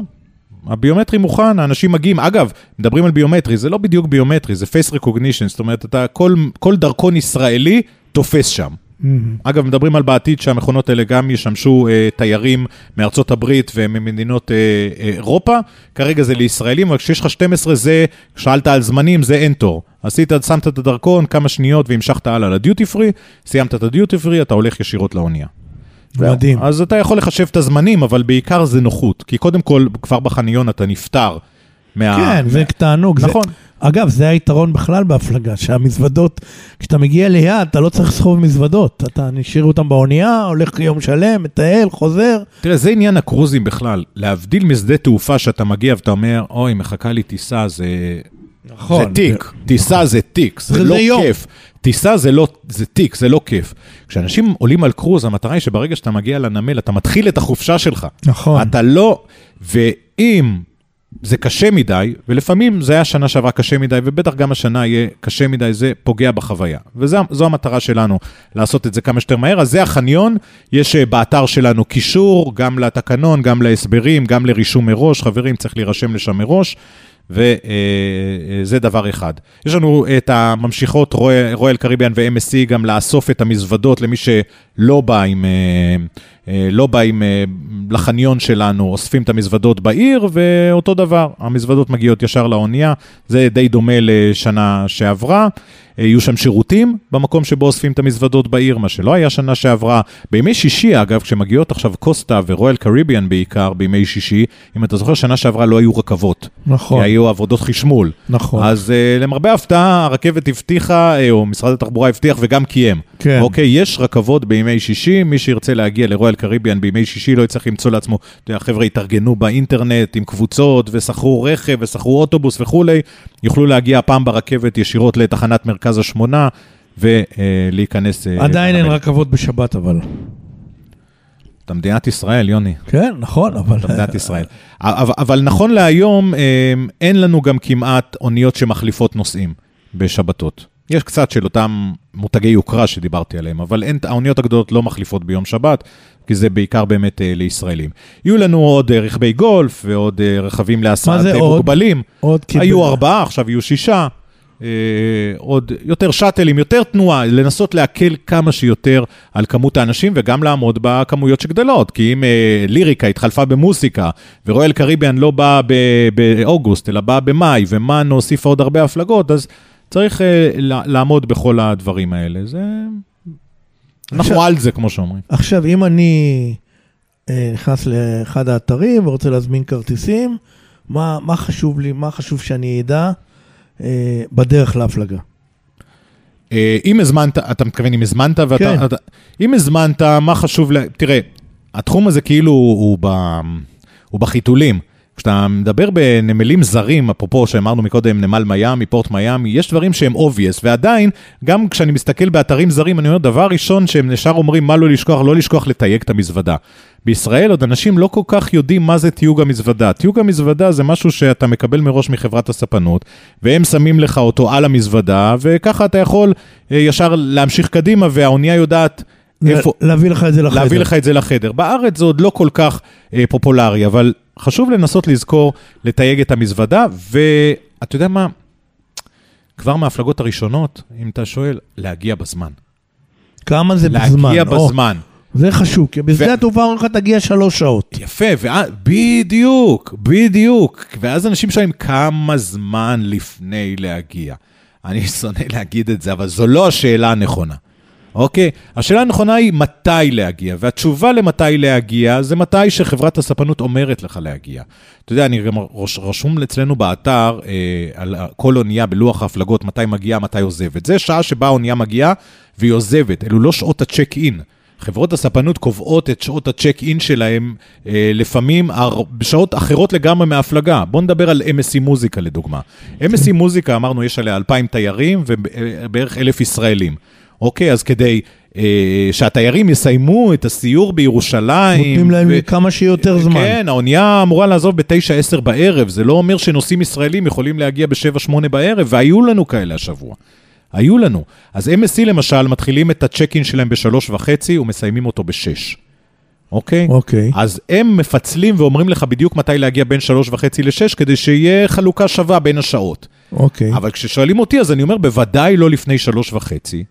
הביומטרי 0.67 1.17
מוכן, 1.17 1.59
האנשים 1.59 1.91
מגיעים. 1.91 2.19
אגב, 2.19 2.51
מדברים 2.79 3.05
על 3.05 3.11
ביומטרי, 3.11 3.57
זה 3.57 3.69
לא 3.69 3.77
בדיוק 3.77 4.07
ביומטרי, 4.07 4.55
זה 4.55 4.65
face 4.65 4.93
recognition, 4.93 5.47
זאת 5.47 5.59
אומרת, 5.59 5.85
אתה, 5.85 6.07
כל, 6.07 6.35
כל 6.59 6.75
דרכון 6.75 7.15
ישראלי 7.15 7.81
תופס 8.11 8.47
שם. 8.47 8.69
אגב, 9.43 9.65
מדברים 9.65 9.95
על 9.95 10.01
בעתיד 10.01 10.41
שהמכונות 10.41 10.89
האלה 10.89 11.03
גם 11.03 11.31
ישמשו 11.31 11.87
אה, 11.87 12.09
תיירים 12.15 12.65
מארצות 12.97 13.31
הברית 13.31 13.71
וממדינות 13.75 14.51
אה, 14.51 14.55
אה, 14.99 15.09
אירופה. 15.09 15.57
כרגע 15.95 16.23
זה 16.23 16.33
לישראלים, 16.33 16.87
אבל 16.87 16.97
כשיש 16.97 17.19
לך 17.19 17.29
12 17.29 17.75
זה, 17.75 18.05
שאלת 18.35 18.67
על 18.67 18.81
זמנים, 18.81 19.23
זה 19.23 19.35
אין 19.35 19.53
תור. 19.53 19.83
עשית, 20.03 20.31
שמת 20.47 20.67
את 20.67 20.77
הדרכון, 20.77 21.25
כמה 21.25 21.49
שניות 21.49 21.89
והמשכת 21.89 22.27
הלאה 22.27 22.49
לדיוטי 22.49 22.85
פרי, 22.85 23.11
סיימת 23.45 23.75
את 23.75 23.83
הדיוטי 23.83 24.17
פרי, 24.17 24.41
אתה 24.41 24.53
הולך 24.53 24.79
ישירות 24.79 25.15
לאונייה. 25.15 25.47
מדהים. 26.19 26.59
אז 26.61 26.81
אתה 26.81 26.95
יכול 26.95 27.17
לחשב 27.17 27.45
את 27.51 27.57
הזמנים, 27.57 28.03
אבל 28.03 28.23
בעיקר 28.23 28.65
זה 28.65 28.81
נוחות. 28.81 29.23
כי 29.27 29.37
קודם 29.37 29.61
כל, 29.61 29.87
כבר 30.01 30.19
בחניון 30.19 30.69
אתה 30.69 30.85
נפטר 30.85 31.37
מה... 31.95 32.15
כן, 32.17 32.49
זה 32.49 32.63
תענוג. 32.77 33.19
זה- 33.19 33.27
נכון. 33.27 33.43
אגב, 33.79 34.09
זה 34.09 34.29
היתרון 34.29 34.73
בכלל 34.73 35.03
בהפלגה, 35.03 35.57
שהמזוודות, 35.57 36.41
כשאתה 36.79 36.97
מגיע 36.97 37.29
ליעד, 37.29 37.67
אתה 37.67 37.79
לא 37.79 37.89
צריך 37.89 38.09
לסחוב 38.09 38.39
מזוודות. 38.39 39.03
אתה 39.07 39.29
נשאיר 39.33 39.63
אותם 39.63 39.89
באונייה, 39.89 40.43
הולך 40.43 40.79
יום 40.79 41.01
שלם, 41.01 41.43
מטייל, 41.43 41.89
חוזר. 41.89 42.37
תראה, 42.61 42.77
זה 42.77 42.89
עניין 42.89 43.17
הקרוזים 43.17 43.63
בכלל. 43.63 44.03
להבדיל 44.15 44.65
משדה 44.65 44.97
תעופה 44.97 45.37
שאתה 45.39 45.63
מגיע 45.63 45.93
ואתה 45.93 46.11
אומר, 46.11 46.43
אוי, 46.49 46.73
מחכה 46.73 47.11
לי 47.11 47.23
טיסה, 47.23 47.67
זה... 47.67 47.85
נכון. 48.73 49.03
זה 49.05 49.09
תיק, 49.13 49.51
טיסה 49.65 50.05
זה 50.05 50.21
תיק, 50.21 50.59
זה 50.59 50.73
זה 50.73 50.83
לא 50.83 50.95
יום. 50.95 51.21
כיף. 51.21 51.47
טיסה 51.81 52.17
זה 52.17 52.31
לא, 52.31 52.47
זה 52.69 52.85
תיק, 52.85 53.15
זה 53.15 53.29
לא 53.29 53.41
כיף. 53.45 53.73
כשאנשים 54.07 54.53
עולים 54.59 54.83
על 54.83 54.91
קרוז, 54.91 55.25
המטרה 55.25 55.53
היא 55.53 55.61
שברגע 55.61 55.95
שאתה 55.95 56.11
מגיע 56.11 56.39
לנמל, 56.39 56.79
אתה 56.79 56.91
מתחיל 56.91 57.27
את 57.27 57.37
החופשה 57.37 57.77
שלך. 57.77 58.07
נכון. 58.25 58.61
אתה 58.61 58.81
לא, 58.81 59.23
ואם 59.61 60.57
זה 61.21 61.37
קשה 61.37 61.71
מדי, 61.71 62.13
ולפעמים 62.29 62.81
זה 62.81 62.93
היה 62.93 63.05
שנה 63.05 63.27
שעברה 63.27 63.51
קשה 63.51 63.77
מדי, 63.77 63.99
ובטח 64.03 64.35
גם 64.35 64.51
השנה 64.51 64.85
יהיה 64.85 65.07
קשה 65.19 65.47
מדי, 65.47 65.73
זה 65.73 65.91
פוגע 66.03 66.31
בחוויה. 66.31 66.79
וזו 66.95 67.45
המטרה 67.45 67.79
שלנו, 67.79 68.19
לעשות 68.55 68.87
את 68.87 68.93
זה 68.93 69.01
כמה 69.01 69.19
שיותר 69.19 69.37
מהר. 69.37 69.61
אז 69.61 69.71
זה 69.71 69.83
החניון, 69.83 70.37
יש 70.71 70.95
אה, 70.95 71.05
באתר 71.05 71.45
שלנו 71.45 71.85
קישור, 71.85 72.55
גם 72.55 72.79
לתקנון, 72.79 73.41
גם 73.41 73.61
להסברים, 73.61 74.25
גם 74.25 74.45
לרישום 74.45 74.85
מראש. 74.85 75.21
חברים, 75.21 75.55
צריך 75.55 75.77
להירשם 75.77 76.15
לשם 76.15 76.37
מראש. 76.37 76.75
וזה 77.29 78.79
דבר 78.79 79.09
אחד. 79.09 79.33
יש 79.65 79.73
לנו 79.73 80.05
את 80.17 80.29
הממשיכות 80.29 81.13
רויאל 81.53 81.77
קריביאן 81.77 82.11
ו-MSC 82.15 82.65
גם 82.67 82.85
לאסוף 82.85 83.29
את 83.29 83.41
המזוודות 83.41 84.01
למי 84.01 84.15
שלא 84.15 85.01
בא 85.01 85.21
עם, 85.21 85.45
אה, 85.45 85.95
אה, 86.47 86.69
לא 86.71 86.87
בא 86.87 86.99
עם 86.99 87.23
אה, 87.23 87.43
לחניון 87.89 88.39
שלנו, 88.39 88.83
אוספים 88.83 89.23
את 89.23 89.29
המזוודות 89.29 89.79
בעיר, 89.79 90.27
ואותו 90.31 90.93
דבר, 90.93 91.29
המזוודות 91.39 91.89
מגיעות 91.89 92.23
ישר 92.23 92.47
לאונייה, 92.47 92.93
זה 93.27 93.47
די 93.51 93.67
דומה 93.67 93.93
לשנה 94.01 94.83
שעברה. 94.87 95.47
יהיו 95.97 96.21
שם 96.21 96.37
שירותים 96.37 96.97
במקום 97.11 97.43
שבו 97.43 97.65
אוספים 97.65 97.91
את 97.91 97.99
המזוודות 97.99 98.47
בעיר, 98.47 98.77
מה 98.77 98.89
שלא 98.89 99.13
היה 99.13 99.29
שנה 99.29 99.55
שעברה. 99.55 100.01
בימי 100.31 100.53
שישי, 100.53 101.01
אגב, 101.01 101.21
כשמגיעות 101.21 101.71
עכשיו 101.71 101.93
קוסטה 101.99 102.41
ורויאל 102.47 102.75
קריביאן 102.75 103.29
בעיקר, 103.29 103.73
בימי 103.73 104.05
שישי, 104.05 104.45
אם 104.77 104.83
אתה 104.83 104.97
זוכר, 104.97 105.13
שנה 105.13 105.37
שעברה 105.37 105.65
לא 105.65 105.79
היו 105.79 105.97
רכבות. 105.97 106.49
נכון. 106.67 107.03
כי 107.03 107.09
היו 107.09 107.27
עבודות 107.27 107.59
חשמול. 107.61 108.11
נכון. 108.29 108.63
אז 108.63 108.89
uh, 108.89 109.23
למרבה 109.23 109.51
ההפתעה, 109.51 110.05
הרכבת 110.05 110.47
הבטיחה, 110.47 111.15
uh, 111.17 111.31
או 111.31 111.45
משרד 111.45 111.73
התחבורה 111.73 112.09
הבטיח 112.09 112.37
וגם 112.39 112.65
קיים. 112.65 112.99
כן. 113.19 113.39
אוקיי, 113.41 113.67
יש 113.67 113.99
רכבות 113.99 114.45
בימי 114.45 114.79
שישי, 114.79 115.23
מי 115.23 115.37
שירצה 115.37 115.73
להגיע 115.73 116.07
לרויאל 116.07 116.35
קריביאן 116.35 116.81
בימי 116.81 117.05
שישי 117.05 117.35
לא 117.35 117.43
יצטרך 117.43 117.67
למצוא 117.67 117.91
לעצמו, 117.91 118.15
אתה 118.43 118.51
יודע, 118.51 118.57
החבר'ה 118.57 118.85
התארגנו 118.85 119.35
באינטרנט 119.35 120.15
עם 120.15 120.23
קבוצות, 120.23 120.89
ושכרו 120.93 121.43
רכב, 121.43 121.77
ושכרו 121.79 122.21
אוטובוס 122.21 122.61
וכולי, 122.61 123.01
יוכלו 123.45 123.65
להגיע 123.65 123.99
הפעם 123.99 124.25
ברכבת 124.25 124.77
ישירות 124.77 125.17
לתחנת 125.17 125.65
מרכז 125.65 125.97
השמונה, 125.97 126.47
ולהיכנס... 126.97 128.27
Uh, 128.27 128.43
עדיין 128.43 128.75
אין 128.75 128.85
רכבות 128.85 129.29
בשבת, 129.29 129.75
אבל. 129.75 129.99
אתה 131.65 131.73
מדינת 131.73 132.07
ישראל, 132.07 132.49
יוני. 132.49 132.73
כן, 132.87 133.13
נכון, 133.19 133.57
אבל... 133.57 133.77
אתה 133.77 133.87
מדינת 133.87 134.15
ישראל. 134.15 134.45
אבל, 134.81 135.13
אבל 135.17 135.41
נכון 135.41 135.71
להיום, 135.71 136.33
אה, 136.33 136.73
אין 137.01 137.21
לנו 137.21 137.41
גם 137.41 137.57
כמעט 137.57 138.17
אוניות 138.21 138.55
שמחליפות 138.55 139.15
נוסעים 139.15 139.53
בשבתות. 139.95 140.65
יש 140.89 141.03
קצת 141.03 141.31
של 141.31 141.43
אותם 141.43 141.91
מותגי 142.13 142.47
יוקרה 142.47 142.87
שדיברתי 142.87 143.37
עליהם, 143.37 143.61
אבל 143.61 143.83
אין, 143.83 143.99
האוניות 144.03 144.39
הגדולות 144.39 144.71
לא 144.71 144.83
מחליפות 144.83 145.23
ביום 145.23 145.45
שבת, 145.45 145.83
כי 146.27 146.35
זה 146.35 146.49
בעיקר 146.49 146.85
באמת 146.85 147.21
אה, 147.21 147.33
לישראלים. 147.35 147.89
יהיו 148.25 148.37
לנו 148.37 148.59
עוד 148.59 148.91
אה, 148.91 148.99
רכבי 148.99 149.33
גולף 149.33 149.85
ועוד 149.87 150.21
אה, 150.21 150.39
רכבים 150.39 150.83
להסעת? 150.83 151.35
מוגבלים. 151.35 152.01
עוד 152.19 152.45
כי... 152.45 152.59
היו 152.59 152.85
ארבעה, 152.85 153.23
עכשיו 153.23 153.49
יהיו 153.49 153.61
שישה. 153.61 154.07
אה, 154.61 154.67
עוד 155.37 155.71
יותר 155.85 156.11
שאטלים, 156.11 156.59
יותר 156.59 156.83
תנועה, 156.83 157.25
לנסות 157.25 157.75
להקל 157.75 158.15
כמה 158.27 158.51
שיותר 158.51 159.03
על 159.33 159.45
כמות 159.45 159.77
האנשים 159.77 160.13
וגם 160.15 160.43
לעמוד 160.43 160.79
בכמויות 160.81 161.41
שגדלות. 161.41 161.91
כי 161.91 162.13
אם 162.13 162.23
אה, 162.23 162.65
ליריקה 162.67 163.07
התחלפה 163.07 163.45
במוסיקה, 163.45 164.09
ורויאל 164.45 164.71
קריביאן 164.71 165.17
לא 165.17 165.31
בא 165.31 165.61
באוגוסט, 166.15 166.89
אלא 166.89 167.01
בא 167.01 167.19
במאי, 167.19 167.65
ומאנו 167.67 168.15
הוסיפה 168.15 168.49
עוד 168.49 168.61
הרבה 168.61 168.83
הפלגות, 168.83 169.31
אז 169.31 169.47
צריך 169.89 170.21
אה, 170.21 170.49
לעמוד 170.85 171.25
בכל 171.25 171.59
הדברים 171.59 172.13
האלה. 172.13 172.39
זה... 172.45 172.59
אנחנו 174.11 174.41
על 174.41 174.57
זה, 174.57 174.71
כמו 174.71 174.89
שאומרים. 174.89 175.21
עכשיו, 175.29 175.65
אם 175.65 175.83
אני 175.83 176.55
אה, 177.29 177.51
נכנס 177.53 177.85
לאחד 177.85 178.49
האתרים 178.49 179.07
ורוצה 179.07 179.29
להזמין 179.29 179.63
כרטיסים, 179.63 180.37
מה, 180.89 181.19
מה 181.21 181.35
חשוב 181.35 181.79
לי, 181.79 181.91
מה 181.91 182.11
חשוב 182.11 182.41
שאני 182.41 182.81
אדע 182.81 183.11
אה, 183.83 184.23
בדרך 184.31 184.75
להפלגה? 184.75 185.17
אה, 186.51 186.77
אם 186.85 186.99
הזמנת, 186.99 187.37
אתה 187.37 187.65
מתכוון 187.65 187.93
אם 187.93 188.01
הזמנת 188.01 188.39
ואתה... 188.39 188.57
כן. 188.57 188.85
אתה, 188.85 188.95
אם 189.41 189.53
הזמנת, 189.53 190.01
מה 190.01 190.35
חשוב 190.35 190.71
ל... 190.71 190.87
תראה, 190.87 191.19
התחום 191.73 192.07
הזה 192.07 192.21
כאילו 192.21 192.51
הוא, 192.51 192.79
הוא, 192.79 192.97
ב, 193.01 193.07
הוא 194.09 194.21
בחיתולים. 194.21 194.79
כשאתה 195.17 195.47
מדבר 195.47 195.89
בנמלים 195.89 196.63
זרים, 196.63 197.09
אפרופו 197.09 197.47
שאמרנו 197.47 197.81
מקודם, 197.81 198.21
נמל 198.21 198.43
מיאמי, 198.43 198.85
פורט 198.85 199.11
מיאמי, 199.11 199.49
יש 199.49 199.69
דברים 199.69 199.93
שהם 199.93 200.15
obvious, 200.15 200.59
ועדיין, 200.63 201.09
גם 201.43 201.69
כשאני 201.69 201.91
מסתכל 201.91 202.29
באתרים 202.29 202.69
זרים, 202.69 202.99
אני 202.99 203.07
אומר, 203.07 203.17
דבר 203.17 203.47
ראשון 203.51 203.87
שהם 203.87 204.11
ישר 204.11 204.31
אומרים 204.31 204.63
מה 204.63 204.77
לא 204.77 204.89
לשכוח, 204.89 205.21
לא 205.21 205.35
לשכוח 205.35 205.67
לתייג 205.67 206.01
את 206.01 206.09
המזוודה. 206.09 206.55
בישראל 207.05 207.51
עוד 207.51 207.63
אנשים 207.63 207.97
לא 207.97 208.07
כל 208.07 208.21
כך 208.27 208.53
יודעים 208.53 208.81
מה 208.81 208.97
זה 208.97 209.11
תיוג 209.11 209.41
המזוודה. 209.41 209.93
תיוג 209.93 210.19
המזוודה 210.19 210.71
זה 210.71 210.83
משהו 210.83 211.11
שאתה 211.11 211.47
מקבל 211.47 211.81
מראש 211.81 212.09
מחברת 212.09 212.49
הספנות, 212.49 213.05
והם 213.43 213.63
שמים 213.63 213.99
לך 213.99 214.17
אותו 214.17 214.51
על 214.51 214.65
המזוודה, 214.65 215.35
וככה 215.39 215.85
אתה 215.85 215.97
יכול 215.97 216.33
אה, 216.71 216.77
ישר 216.77 217.15
להמשיך 217.17 217.67
קדימה, 217.67 218.07
והאונייה 218.11 218.55
יודעת 218.55 219.03
איפה... 219.47 219.73
להביא 219.81 220.09
לך 220.09 220.23
את 220.23 220.33
זה 220.33 220.41
לחדר. 220.41 220.61
להביא 220.61 220.79
לך 220.79 220.93
את 220.93 221.03
זה 221.03 221.13
לחדר. 221.13 221.51
בארץ 221.51 221.97
זה 221.97 222.05
עוד 222.05 222.21
לא 222.21 222.29
כל 222.29 222.49
כך 222.53 222.81
אה, 223.13 223.23
פופולרי, 223.29 223.85
אבל 223.85 224.13
חשוב 224.39 224.71
לנסות 224.71 225.07
לזכור 225.07 225.53
לתייג 225.83 226.21
את 226.21 226.31
המזוודה, 226.31 226.85
ואתה 227.11 227.95
יודע 227.95 228.07
מה? 228.07 228.27
כבר 229.57 229.75
מההפלגות 229.75 230.19
הראשונות, 230.19 230.81
אם 231.01 231.09
אתה 231.09 231.25
שואל, 231.25 231.59
להגיע 231.77 232.15
בזמן. 232.15 232.51
כמה 233.45 233.77
זה 233.77 233.89
להגיע 233.89 234.43
בזמן? 234.43 234.57
או, 234.57 234.67
בזמן. 234.67 234.97
זה 235.33 235.51
חשוב, 235.51 235.87
כי 235.91 236.01
בשדה 236.01 236.33
התעופה 236.33 236.63
אומרים 236.63 236.77
לך 236.77 236.85
תגיע 236.85 237.19
שלוש 237.19 237.59
שעות. 237.59 237.97
יפה, 237.99 238.25
ואז, 238.39 238.69
בדיוק, 238.83 239.93
בדיוק. 240.03 240.85
ואז 240.99 241.27
אנשים 241.27 241.51
שואלים 241.51 241.71
כמה 241.71 242.37
זמן 242.37 243.01
לפני 243.03 243.75
להגיע. 243.75 244.35
אני 244.85 245.07
שונא 245.21 245.39
להגיד 245.51 245.89
את 245.89 246.01
זה, 246.01 246.11
אבל 246.11 246.27
זו 246.27 246.47
לא 246.47 246.67
השאלה 246.67 247.11
הנכונה. 247.11 247.55
אוקיי? 248.15 248.51
השאלה 248.75 249.01
הנכונה 249.01 249.35
היא 249.35 249.53
מתי 249.53 250.11
להגיע, 250.11 250.55
והתשובה 250.59 251.11
למתי 251.11 251.57
להגיע 251.57 252.21
זה 252.21 252.35
מתי 252.35 252.69
שחברת 252.69 253.17
הספנות 253.17 253.61
אומרת 253.61 254.03
לך 254.03 254.19
להגיע. 254.21 254.63
אתה 255.05 255.13
יודע, 255.13 255.25
אני 255.25 255.41
גם 255.41 255.53
רש, 255.75 255.99
רשום 255.99 256.43
אצלנו 256.43 256.75
באתר 256.75 257.39
אה, 257.47 257.51
על 257.95 258.15
כל 258.35 258.57
אונייה 258.57 258.85
בלוח 258.85 259.21
ההפלגות, 259.21 259.65
מתי 259.65 259.85
מגיעה, 259.87 260.19
מתי 260.19 260.41
עוזבת. 260.41 260.85
זה 260.85 260.99
שעה 260.99 261.23
שבה 261.23 261.47
האונייה 261.47 261.75
מגיעה 261.75 262.13
והיא 262.59 262.71
עוזבת, 262.71 263.23
אלו 263.23 263.39
לא 263.39 263.51
שעות 263.51 263.81
הצ'ק 263.81 264.17
אין. 264.17 264.39
חברות 264.79 265.13
הספנות 265.13 265.57
קובעות 265.57 266.09
את 266.09 266.21
שעות 266.21 266.47
הצ'ק 266.47 266.77
אין 266.81 266.99
שלהם 266.99 267.55
אה, 267.87 268.11
לפעמים 268.13 268.71
הר... 268.71 269.01
בשעות 269.11 269.55
אחרות 269.55 269.93
לגמרי 269.93 270.27
מההפלגה. 270.27 270.85
בואו 270.85 271.03
נדבר 271.03 271.29
על 271.29 271.41
MSC 271.41 271.79
מוזיקה 271.81 272.21
לדוגמה. 272.21 272.59
MSC 273.01 273.31
מוזיקה, 273.33 273.75
אמרנו, 273.75 274.03
יש 274.03 274.19
עליה 274.19 274.35
2,000 274.35 274.67
תיירים 274.67 275.23
ובערך 275.27 276.17
1,000 276.17 276.41
ישראלים. 276.41 276.95
אוקיי, 277.41 277.71
אז 277.71 277.83
כדי 277.83 278.21
אה, 278.57 279.09
שהתיירים 279.11 279.69
יסיימו 279.69 280.33
את 280.33 280.45
הסיור 280.45 280.93
בירושלים... 280.93 281.77
נותנים 281.77 282.11
להם 282.11 282.27
ו... 282.31 282.45
כמה 282.45 282.71
שיותר 282.71 283.17
זמן. 283.17 283.33
כן, 283.33 283.65
האונייה 283.67 284.21
אמורה 284.23 284.47
לעזוב 284.47 284.77
ב-9-10 284.77 285.41
בערב, 285.41 285.89
זה 285.89 286.03
לא 286.03 286.13
אומר 286.13 286.37
שנוסעים 286.37 286.81
ישראלים 286.81 287.27
יכולים 287.27 287.59
להגיע 287.59 287.87
ב-7-8 287.87 288.47
בערב, 288.47 288.87
והיו 288.89 289.21
לנו 289.21 289.47
כאלה 289.47 289.75
השבוע. 289.75 290.15
היו 290.73 290.97
לנו. 290.97 291.23
אז 291.53 291.67
MSC 291.67 292.05
למשל, 292.05 292.47
מתחילים 292.47 292.91
את 292.91 293.03
הצ'ק 293.03 293.35
אין 293.35 293.43
שלהם 293.43 293.69
בשלוש 293.69 294.09
וחצי 294.09 294.57
ומסיימים 294.57 295.05
אותו 295.05 295.23
בשש. 295.23 295.77
אוקיי? 296.51 296.87
אוקיי. 296.89 297.31
אז 297.35 297.61
הם 297.69 297.97
מפצלים 297.97 298.55
ואומרים 298.57 298.89
לך 298.89 299.03
בדיוק 299.03 299.35
מתי 299.35 299.57
להגיע 299.57 299.83
בין 299.83 299.99
שלוש 299.99 300.29
וחצי 300.29 300.63
לשש, 300.63 300.93
כדי 300.93 301.15
שיהיה 301.15 301.67
חלוקה 301.67 302.07
שווה 302.07 302.39
בין 302.39 302.57
השעות. 302.57 303.07
אוקיי. 303.31 303.73
אבל 303.73 303.91
כששואלים 303.91 304.39
אותי, 304.39 304.59
אז 304.59 304.71
אני 304.71 304.83
אומר, 304.83 304.97
בוודאי 304.97 305.57
לא 305.57 305.69
לפני 305.69 305.97
שלוש 305.97 306.33
וחצי. 306.33 306.83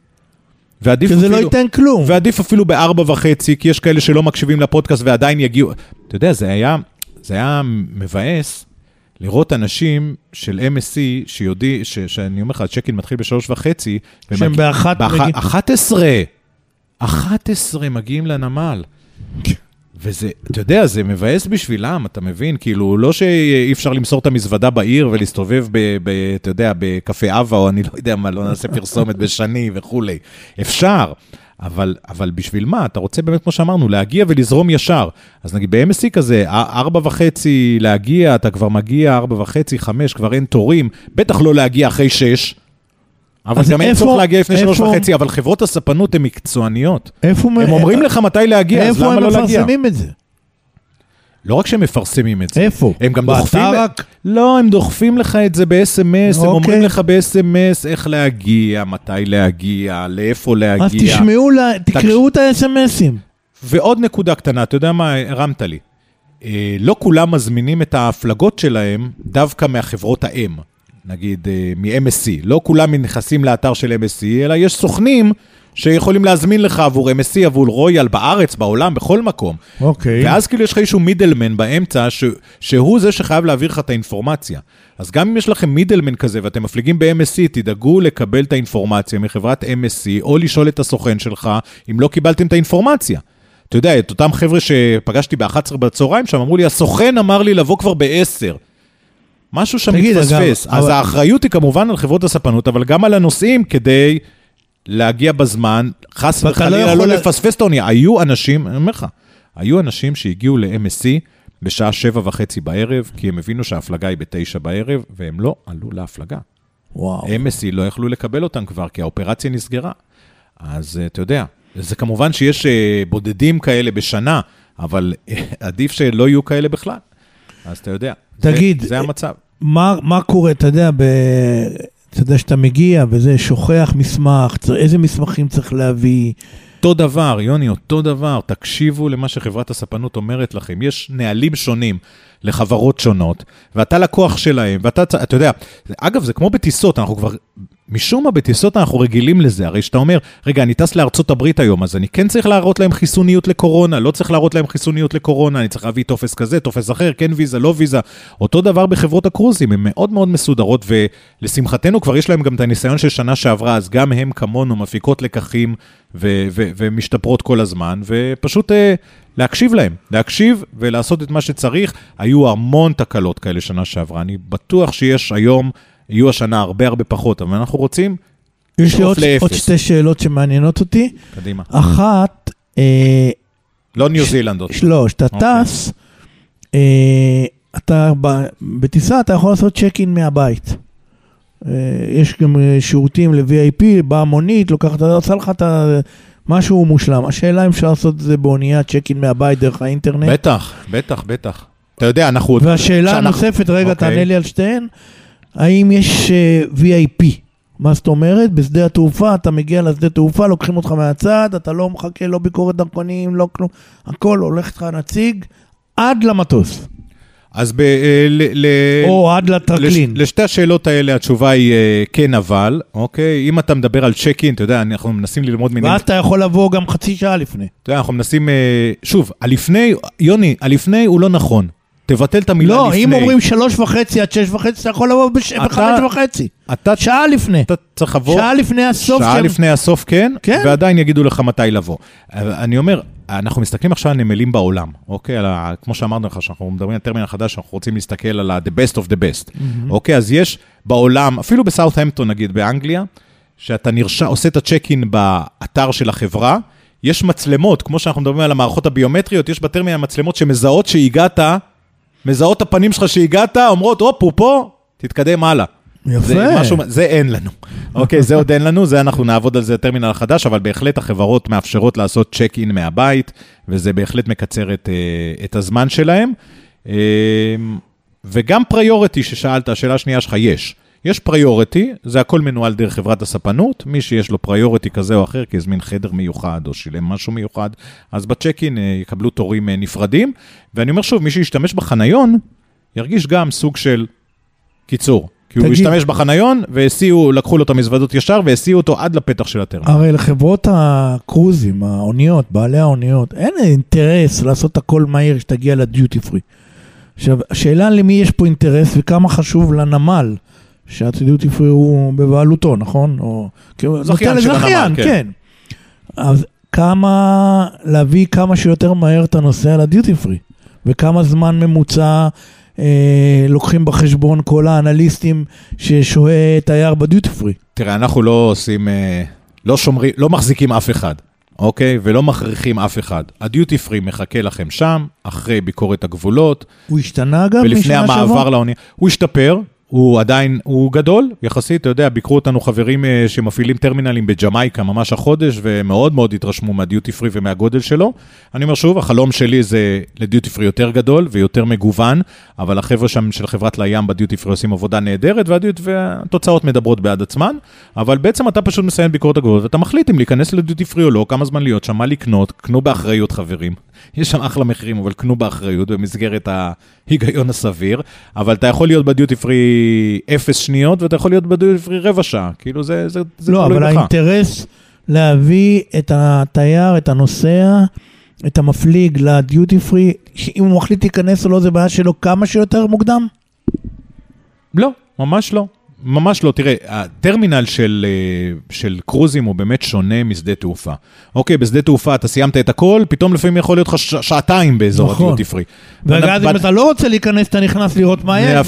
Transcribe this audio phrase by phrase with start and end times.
[0.85, 2.05] ועדיף שזה אפילו, לא ייתן כלום.
[2.07, 5.73] ועדיף אפילו בארבע וחצי, כי יש כאלה שלא מקשיבים לפודקאסט ועדיין יגיעו.
[6.09, 6.77] אתה יודע, זה היה,
[7.23, 7.63] זה היה
[7.95, 8.67] מבאס
[9.21, 13.99] לראות אנשים של MSC שיודעים, ש, שאני אומר לך, הצ'קין מתחיל בשלוש וחצי.
[14.35, 15.35] שהם באחת מגיעים.
[15.35, 16.23] אחת עשרה.
[16.99, 18.83] אחת עשרה מגיעים לנמל.
[20.05, 22.57] וזה, אתה יודע, זה מבאס בשבילם, אתה מבין?
[22.57, 27.57] כאילו, לא שאי אפשר למסור את המזוודה בעיר ולהסתובב, ב, ב, אתה יודע, בקפה אבה,
[27.57, 30.19] או אני לא יודע מה, לא נעשה פרסומת בשני וכולי.
[30.61, 31.13] אפשר,
[31.61, 32.87] אבל, אבל בשביל מה?
[32.87, 35.09] אתה רוצה באמת, כמו שאמרנו, להגיע ולזרום ישר.
[35.43, 40.45] אז נגיד ב-MSC כזה, ארבע וחצי להגיע, אתה כבר מגיע, ארבע וחצי, חמש, כבר אין
[40.45, 42.55] תורים, בטח לא להגיע אחרי שש.
[43.47, 47.11] אבל גם אין צורך להגיע לפני שלוש וחצי, אבל חברות הספנות הן מקצועניות.
[47.23, 47.49] איפה...
[47.49, 49.41] הם אומרים לך מתי להגיע, אז למה לא להגיע?
[49.41, 50.07] איפה הם מפרסמים את זה?
[51.45, 52.61] לא רק שהם מפרסמים את זה.
[52.61, 52.93] איפה?
[53.01, 53.61] הם גם דוחפים...
[53.61, 54.05] באתר רק?
[54.25, 56.47] לא, הם דוחפים לך את זה ב-SMS, הם אוקיי.
[56.49, 60.87] אומרים לך ב-SMS איך להגיע, מתי להגיע, לאיפה להגיע.
[60.87, 61.51] אז תשמעו,
[61.85, 63.13] תקראו את ה-SMSים.
[63.63, 65.79] ועוד נקודה קטנה, אתה יודע מה, הרמת לי.
[66.45, 70.51] אה, לא כולם מזמינים את ההפלגות שלהם דווקא מהחברות האם,
[71.07, 72.41] נגיד אה, מ-MSC.
[72.43, 75.33] לא כולם נכנסים לאתר של MSC, אלא יש סוכנים
[75.75, 79.57] שיכולים להזמין לך עבור MSC, עבור רויאל, בארץ, בעולם, בכל מקום.
[79.81, 80.25] אוקיי.
[80.25, 82.25] ואז כאילו יש לך איזשהו מידלמן באמצע, ש...
[82.61, 84.61] שהוא זה שחייב להעביר לך את האינפורמציה.
[84.99, 89.65] אז גם אם יש לכם מידלמן כזה ואתם מפליגים ב-MSC, תדאגו לקבל את האינפורמציה מחברת
[89.65, 91.51] MSC, או לשאול את הסוכן שלך
[91.91, 93.21] אם לא קיבלתם את האינפורמציה.
[93.69, 97.79] אתה יודע, את אותם חבר'ה שפגשתי ב-11 בצהריים שם, אמרו לי, הסוכן אמר לי לבוא
[97.79, 98.57] כבר ב-10.
[99.55, 100.67] משהו שם מתפספס.
[100.71, 104.19] אז אבל- האחריות היא כמובן על חברות הספנות, אבל גם על הנוסעים כדי
[104.87, 107.87] להגיע בזמן, חס לא וחלילה יכול לא לה- לפספס את האונייה.
[107.87, 109.07] היו אנשים, אני אומר לך,
[109.57, 111.05] היו אנשים שהגיעו ל-MSC
[111.63, 116.39] בשעה שבע וחצי בערב, כי הם הבינו שההפלגה היא בתשע בערב, והם לא עלו להפלגה.
[116.97, 117.27] וואו.
[117.27, 119.93] MSC לא יכלו לקבל אותם כבר, כי האופרציה נסגרה.
[120.61, 121.45] אז אה, אתה יודע,
[121.77, 124.41] זה כמובן שיש אה, בודדים כאלה בשנה,
[124.79, 125.13] אבל
[125.61, 126.97] עדיף שלא יהיו כאלה בכלל.
[127.65, 129.33] אז אתה יודע, תגיד, זה, זה המצב.
[129.65, 131.03] מה, מה קורה, אתה יודע, ב...
[132.11, 136.33] אתה יודע שאתה מגיע וזה, שוכח מסמך, איזה מסמכים צריך להביא.
[136.77, 140.83] אותו דבר, יוני, אותו דבר, תקשיבו למה שחברת הספנות אומרת לכם.
[140.83, 141.99] יש נהלים שונים
[142.45, 145.51] לחברות שונות, ואתה לקוח שלהם, ואתה, אתה יודע,
[146.01, 147.31] אגב, זה כמו בטיסות, אנחנו כבר,
[147.89, 151.83] משום מה בטיסות אנחנו רגילים לזה, הרי שאתה אומר, רגע, אני טס לארצות הברית היום,
[151.83, 155.69] אז אני כן צריך להראות להם חיסוניות לקורונה, לא צריך להראות להם חיסוניות לקורונה, אני
[155.69, 158.01] צריך להביא טופס כזה, טופס אחר, כן ויזה, לא ויזה.
[158.41, 160.87] אותו דבר בחברות הקרוזים, הן מאוד מאוד מסודרות,
[161.43, 165.23] ולשמחתנו כבר יש להם גם את הניסיון של שנה שעברה, אז גם הם כמונו מפיקות
[165.23, 165.75] לקחים
[166.15, 168.95] ו- ו- ומשתפרות כל הזמן, ופשוט אה,
[169.37, 171.93] להקשיב להם, להקשיב ולעשות את מה שצריך.
[172.19, 175.71] היו המון תקלות כאלה שנה שעברה, אני בטוח שיש היום,
[176.09, 178.17] יהיו השנה הרבה הרבה פחות, אבל אנחנו רוצים,
[178.79, 179.43] יש לי עוד, לאפס.
[179.43, 181.13] עוד שתי שאלות שמעניינות אותי.
[181.35, 181.63] קדימה.
[181.69, 183.31] אחת, אה,
[183.97, 184.71] לא ניו זילנד עוד.
[184.83, 185.41] לא, כשאתה אוקיי.
[185.65, 185.93] טס,
[186.75, 187.45] אה,
[187.77, 190.77] אתה ב- בטיסה אתה יכול לעשות צ'ק אין מהבית.
[191.67, 191.73] אה,
[192.09, 196.01] יש גם אה, שירותים ל-VIP, באה מונית, לוקחת, עושה לך את ה...
[196.49, 197.27] משהו מושלם.
[197.27, 200.29] השאלה אם אפשר לעשות את זה באונייה, צ'ק אין מהבית דרך האינטרנט.
[200.29, 201.65] בטח, בטח, בטח.
[201.95, 202.59] אתה יודע, אנחנו...
[202.63, 204.11] והשאלה הנוספת, רגע, אוקיי.
[204.11, 204.87] תענה לי על שתיהן,
[205.55, 207.25] האם יש אה, VIP?
[207.79, 208.53] מה זאת אומרת?
[208.53, 213.35] בשדה התעופה, אתה מגיע לשדה תעופה, לוקחים אותך מהצד, אתה לא מחכה, לא ביקורת דרכונים,
[213.35, 213.69] לא כלום,
[214.07, 215.45] הכל הולך איתך נציג
[215.97, 216.89] עד למטוס.
[217.55, 218.67] אז ב, אה, ל, ל,
[219.09, 220.11] או עד לטרקלין.
[220.15, 223.49] לש, לשתי השאלות האלה התשובה היא אה, כן אבל, אוקיי?
[223.49, 225.91] אם אתה מדבר על צ'ק אין, אתה יודע, אנחנו מנסים ללמוד מינים.
[225.91, 227.67] ואז אתה יכול לבוא גם חצי שעה לפני.
[227.83, 231.69] אתה יודע, אנחנו מנסים, אה, שוב, הלפני, יוני, הלפני הוא לא נכון.
[232.07, 233.05] תבטל את המילה לא, לפני.
[233.05, 236.49] אם אומרים שלוש וחצי עד שש וחצי, אתה יכול לבוא בש- אתה- בחמש וחצי.
[236.73, 237.61] אתה, שעה לפני.
[237.63, 238.35] אתה צריך לבוא...
[238.35, 239.23] שעה לפני הסוף.
[239.23, 240.63] שעה שהם- לפני הסוף כן, כן.
[240.65, 241.97] ועדיין יגידו לך מתי לבוא.
[242.33, 245.37] אני אומר, אנחנו מסתכלים עכשיו על נמלים בעולם, אוקיי?
[245.37, 248.71] על ה, כמו שאמרנו לך, שאנחנו מדברים על טרמינל חדש, אנחנו רוצים להסתכל על ה-the
[248.71, 249.51] best of the best.
[249.91, 253.05] אוקיי, אז יש בעולם, אפילו בסאות'המפטון נגיד, באנגליה,
[253.57, 256.59] שאתה נרשם, עושה את הצ'ק-אין באתר של החברה,
[257.03, 261.41] יש מצלמות, כמו שאנחנו מדברים על המערכות הביומטריות, יש בטרמינל מצלמות שמזהות שהגעת,
[262.27, 265.65] מזהות את הפנים שלך שהגעת, אומרות, הופ, הוא פה, תתקדם הלאה.
[266.07, 266.21] יפה.
[266.21, 267.51] זה, משהו, זה אין לנו.
[267.95, 271.49] אוקיי, זה עוד אין לנו, זה אנחנו נעבוד על זה טרמינל חדש, אבל בהחלט החברות
[271.49, 273.33] מאפשרות לעשות check in מהבית,
[273.69, 276.33] וזה בהחלט מקצר את, אה, את הזמן שלהם.
[276.89, 276.95] אה,
[278.25, 280.77] וגם priority ששאלת, השאלה השנייה שלך, יש.
[281.05, 285.45] יש priority, זה הכל מנוהל דרך חברת הספנות, מי שיש לו priority כזה או אחר,
[285.45, 287.71] כי הזמין חדר מיוחד או שילם משהו מיוחד,
[288.13, 290.33] אז בצ'ק אין אה, יקבלו תורים אה, נפרדים.
[290.75, 292.39] ואני אומר שוב, מי שישתמש בחניון,
[292.97, 294.07] ירגיש גם סוג של
[294.87, 295.29] קיצור.
[295.51, 299.47] כי הוא תגיד- השתמש בחניון, והסיעו, לקחו לו את המזוודות ישר, והסיעו אותו עד לפתח
[299.47, 299.91] של הטרמינל.
[299.91, 306.41] הרי לחברות הקרוזים, האוניות, בעלי האוניות, אין אינטרס לעשות הכל מהיר שתגיע לדיוטי פרי.
[307.17, 310.37] עכשיו, השאלה למי יש פה אינטרס וכמה חשוב לנמל
[311.57, 313.19] פרי הוא בבעלותו, נכון?
[313.21, 313.49] או...
[313.79, 315.05] כאילו, זכיין של הנמל, כן.
[315.05, 315.27] כן.
[316.17, 320.39] אז כמה, להביא כמה שיותר מהר את הנושא על הדיוטי פרי,
[320.87, 322.29] וכמה זמן ממוצע
[322.79, 325.45] אה, לוקחים בחשבון כל האנליסטים
[325.79, 327.53] ששוהה תייר בדיוטי פרי.
[327.75, 329.23] תראה, אנחנו לא עושים, אה,
[329.65, 331.15] לא שומרים, לא מחזיקים אף אחד,
[331.59, 331.99] אוקיי?
[332.03, 333.25] ולא מכריחים אף אחד.
[333.41, 338.51] הדיוטי פרי מחכה לכם שם, אחרי ביקורת הגבולות, הוא השתנה אגב ולפני משנה המעבר שעברה?
[338.51, 338.77] לאונייה.
[338.97, 339.59] הוא השתפר,
[339.95, 345.13] הוא עדיין, הוא גדול יחסית, אתה יודע, ביקרו אותנו חברים אה, שמפעילים טרמינלים בג'מייקה ממש
[345.13, 348.13] החודש, ומאוד מאוד התרשמו מהדיוטי פרי ומהגודל שלו.
[348.55, 352.21] אני אומר שוב, החלום שלי זה לדיוטי פרי יותר גדול ויותר מגוון,
[352.59, 357.23] אבל החבר'ה שם של חברת לים בדיוטי פרי עושים עבודה נהדרת, והדיוטי, והתוצאות מדברות בעד
[357.23, 357.57] עצמן,
[357.97, 361.27] אבל בעצם אתה פשוט מסיים ביקורת הגבולות, ואתה מחליט אם להיכנס לדיוטי פרי או לא,
[361.29, 363.73] כמה זמן להיות שם, מה לקנות, קנו באחריות חברים.
[364.17, 366.49] יש שם אחלה מחירים, אבל קנו באחריות במסגרת
[367.09, 368.01] ההיגיון הסביר,
[368.37, 372.51] אבל אתה יכול להיות בדיוטי פרי אפס שניות, ואתה יכול להיות בדיוטי פרי רבע שעה,
[372.59, 373.97] כאילו זה, זה, זה לא, תלוי אבל בך.
[373.97, 374.67] האינטרס
[375.09, 377.85] להביא את התייר, את הנוסע,
[378.47, 380.13] את המפליג לדיוטי פרי,
[380.57, 383.27] אם הוא מחליט להיכנס או לא, זה בעיה שלו כמה שיותר מוקדם?
[384.75, 385.67] לא, ממש לא.
[386.05, 390.93] ממש לא, תראה, הטרמינל של, אה, של קרוזים הוא באמת שונה משדה תעופה.
[391.35, 395.11] אוקיי, בשדה תעופה אתה סיימת את הכל, פתאום לפעמים יכול להיות לך ש- שעתיים באזור
[395.13, 395.27] נכון.
[395.27, 395.65] הדיוטי פרי.
[396.07, 398.67] ואז בנ- אם אתה לא רוצה להיכנס, אתה נכנס לראות מה יש,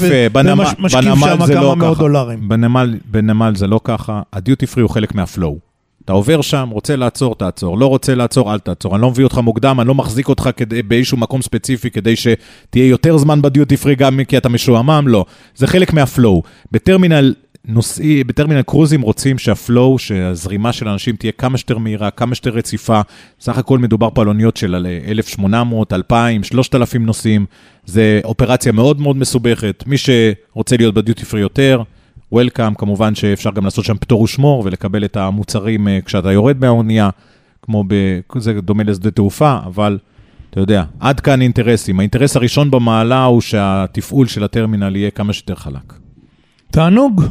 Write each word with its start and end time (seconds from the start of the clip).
ומשקיף 0.79 1.01
שם 1.03 1.09
כמה 1.47 1.61
לא 1.61 1.75
מאות. 1.75 1.97
דולרים. 1.97 2.49
בנמל, 2.49 2.95
בנמל 3.11 3.53
זה 3.55 3.67
לא 3.67 3.79
ככה, 3.83 4.21
הדיוטי 4.33 4.65
פרי 4.65 4.81
הוא 4.83 4.89
חלק 4.89 5.15
מהפלואו. 5.15 5.66
אתה 6.07 6.13
עובר 6.13 6.41
שם, 6.41 6.69
רוצה 6.71 6.95
לעצור, 6.95 7.35
תעצור, 7.35 7.77
לא 7.77 7.85
רוצה 7.85 8.15
לעצור, 8.15 8.53
אל 8.53 8.59
תעצור. 8.59 8.95
אני 8.95 9.01
לא 9.01 9.11
מביא 9.11 9.23
אותך 9.23 9.37
מוקדם, 9.37 9.79
אני 9.79 9.87
לא 9.87 9.95
מחזיק 9.95 10.29
אותך 10.29 10.49
כדי, 10.57 10.81
באיזשהו 10.81 11.17
מקום 11.17 11.41
ספציפי 11.41 11.89
כדי 11.89 12.15
שתהיה 12.15 12.87
יותר 12.87 13.17
זמן 13.17 13.41
בדיוטי 13.41 13.77
פרי 13.77 13.95
גם 13.95 14.19
כי 14.27 14.37
אתה 14.37 14.49
משועמם, 14.49 15.07
לא. 15.07 15.25
זה 15.55 15.67
חלק 15.67 15.93
מהפלואו. 15.93 16.43
בטרמינל 16.71 17.33
נוסעי, 17.65 18.23
בטרמינל 18.23 18.61
קרוזים 18.61 19.01
רוצים 19.01 19.37
שהפלואו, 19.37 19.99
שהזרימה 19.99 20.73
של 20.73 20.87
אנשים 20.87 21.15
תהיה 21.15 21.31
כמה 21.31 21.57
שיותר 21.57 21.77
מהירה, 21.77 22.11
כמה 22.11 22.35
שיותר 22.35 22.49
רציפה. 22.57 23.01
סך 23.39 23.57
הכל 23.57 23.79
מדובר 23.79 24.09
פה 24.13 24.21
על 24.21 24.27
אוניות 24.27 24.57
של 24.57 24.75
1,800, 25.07 25.93
2,000, 25.93 26.43
3,000 26.43 27.05
נוסעים. 27.05 27.45
זה 27.85 28.19
אופרציה 28.23 28.71
מאוד 28.71 29.01
מאוד 29.01 29.17
מסובכת. 29.17 29.83
מי 29.87 29.95
שרוצה 29.97 30.77
להיות 30.77 30.93
בדיוטי 30.93 31.25
פרי 31.25 31.41
יותר, 31.41 31.83
וולקאם, 32.31 32.73
כמובן 32.73 33.15
שאפשר 33.15 33.51
גם 33.51 33.65
לעשות 33.65 33.85
שם 33.85 33.97
פטור 33.97 34.21
ושמור 34.21 34.63
ולקבל 34.65 35.05
את 35.05 35.17
המוצרים 35.17 35.87
אה, 35.87 35.99
כשאתה 36.05 36.31
יורד 36.31 36.57
מהאונייה, 36.59 37.09
כמו 37.61 37.83
ב... 37.87 37.93
זה 38.37 38.61
דומה 38.61 38.83
לשדה 38.83 39.11
תעופה, 39.11 39.57
אבל 39.65 39.97
אתה 40.49 40.59
יודע, 40.59 40.83
עד 40.99 41.19
כאן 41.19 41.41
אינטרסים. 41.41 41.99
האינטרס 41.99 42.35
הראשון 42.35 42.71
במעלה 42.71 43.23
הוא 43.23 43.41
שהתפעול 43.41 44.27
של 44.27 44.43
הטרמינל 44.43 44.95
יהיה 44.95 45.11
כמה 45.11 45.33
שיותר 45.33 45.55
חלק. 45.55 45.93
תענוג. 46.71 47.23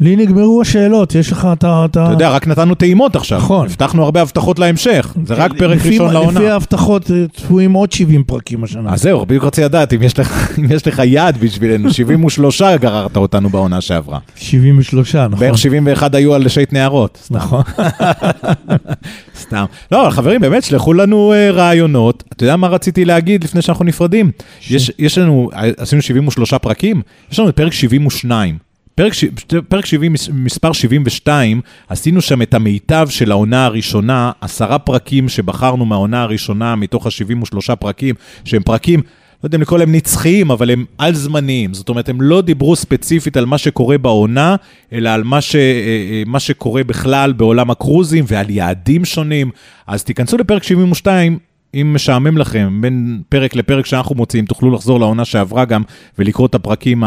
לי 0.00 0.16
נגמרו 0.16 0.60
השאלות, 0.62 1.14
יש 1.14 1.32
לך, 1.32 1.48
אתה... 1.52 1.84
אתה 1.90 2.08
יודע, 2.10 2.30
רק 2.30 2.46
נתנו 2.46 2.74
טעימות 2.74 3.16
עכשיו. 3.16 3.38
נכון. 3.38 3.66
הבטחנו 3.66 4.04
הרבה 4.04 4.22
הבטחות 4.22 4.58
להמשך. 4.58 5.14
זה 5.26 5.34
רק 5.34 5.52
פרק 5.58 5.76
לפי- 5.76 5.88
ראשון 5.90 6.12
לעונה. 6.12 6.40
לפי 6.40 6.48
ההבטחות 6.48 7.10
אה, 7.10 7.16
צפויים 7.36 7.72
עוד 7.72 7.92
70 7.92 8.22
פרקים 8.24 8.64
השנה. 8.64 8.92
אז 8.92 9.02
זהו, 9.02 9.26
בדיוק 9.26 9.44
רציתי 9.44 9.64
לדעת 9.64 9.92
אם 9.92 10.02
יש 10.02 10.18
לך, 10.18 10.30
אם 10.58 10.64
יש 10.70 10.86
לך 10.86 11.02
יעד 11.04 11.38
בשבילנו, 11.40 11.92
73 11.94 12.62
גררת 12.62 13.16
אותנו 13.16 13.48
בעונה 13.48 13.80
שעברה. 13.80 14.18
73, 14.36 15.14
נכון. 15.16 15.38
בערך 15.38 15.58
71 15.58 16.14
היו 16.14 16.34
על 16.34 16.48
שייט 16.48 16.72
נערות. 16.72 17.28
נכון. 17.30 17.62
סתם. 19.40 19.64
לא, 19.92 20.02
אבל 20.02 20.10
חברים, 20.10 20.40
באמת, 20.40 20.62
שלחו 20.62 20.92
לנו 20.92 21.32
uh, 21.32 21.52
רעיונות. 21.52 22.24
אתה 22.32 22.44
יודע 22.44 22.56
מה 22.56 22.68
רציתי 22.68 23.04
להגיד 23.04 23.44
לפני 23.44 23.62
שאנחנו 23.62 23.84
נפרדים? 23.84 24.30
ש- 24.60 24.70
יש, 24.70 24.90
יש 24.98 25.18
לנו, 25.18 25.50
עשינו 25.76 26.02
73 26.02 26.54
פרקים, 26.54 27.02
יש 27.32 27.38
לנו 27.38 27.48
את 27.48 27.56
פרק 27.56 27.72
72. 27.72 28.69
פרק, 29.00 29.12
ש... 29.12 29.24
פרק 29.68 29.86
70, 29.86 30.12
מס- 30.12 30.28
מספר 30.32 30.72
72, 30.72 31.60
עשינו 31.88 32.20
שם 32.20 32.42
את 32.42 32.54
המיטב 32.54 33.06
של 33.10 33.30
העונה 33.30 33.64
הראשונה, 33.64 34.32
עשרה 34.40 34.78
פרקים 34.78 35.28
שבחרנו 35.28 35.84
מהעונה 35.84 36.22
הראשונה 36.22 36.76
מתוך 36.76 37.06
ה-73 37.06 37.76
פרקים, 37.76 38.14
שהם 38.44 38.62
פרקים, 38.62 39.00
לא 39.00 39.46
יודע 39.46 39.56
אם 39.56 39.62
לקרוא 39.62 39.78
להם 39.78 39.92
נצחיים, 39.92 40.50
אבל 40.50 40.70
הם 40.70 40.84
על-זמניים. 40.98 41.74
זאת 41.74 41.88
אומרת, 41.88 42.08
הם 42.08 42.20
לא 42.20 42.40
דיברו 42.40 42.76
ספציפית 42.76 43.36
על 43.36 43.46
מה 43.46 43.58
שקורה 43.58 43.98
בעונה, 43.98 44.56
אלא 44.92 45.08
על 45.08 45.24
מה, 45.24 45.40
ש... 45.40 45.56
אה, 45.56 45.60
אה, 45.60 46.22
מה 46.26 46.40
שקורה 46.40 46.84
בכלל 46.84 47.32
בעולם 47.32 47.70
הקרוזים 47.70 48.24
ועל 48.28 48.50
יעדים 48.50 49.04
שונים. 49.04 49.50
אז 49.86 50.04
תיכנסו 50.04 50.36
לפרק 50.36 50.62
72, 50.62 51.38
אם 51.74 51.94
משעמם 51.94 52.38
לכם, 52.38 52.78
בין 52.80 53.22
פרק 53.28 53.56
לפרק 53.56 53.86
שאנחנו 53.86 54.14
מוציאים, 54.14 54.46
תוכלו 54.46 54.70
לחזור 54.70 55.00
לעונה 55.00 55.24
שעברה 55.24 55.64
גם 55.64 55.82
ולקרוא 56.18 56.46
את 56.46 56.54
הפרקים. 56.54 57.04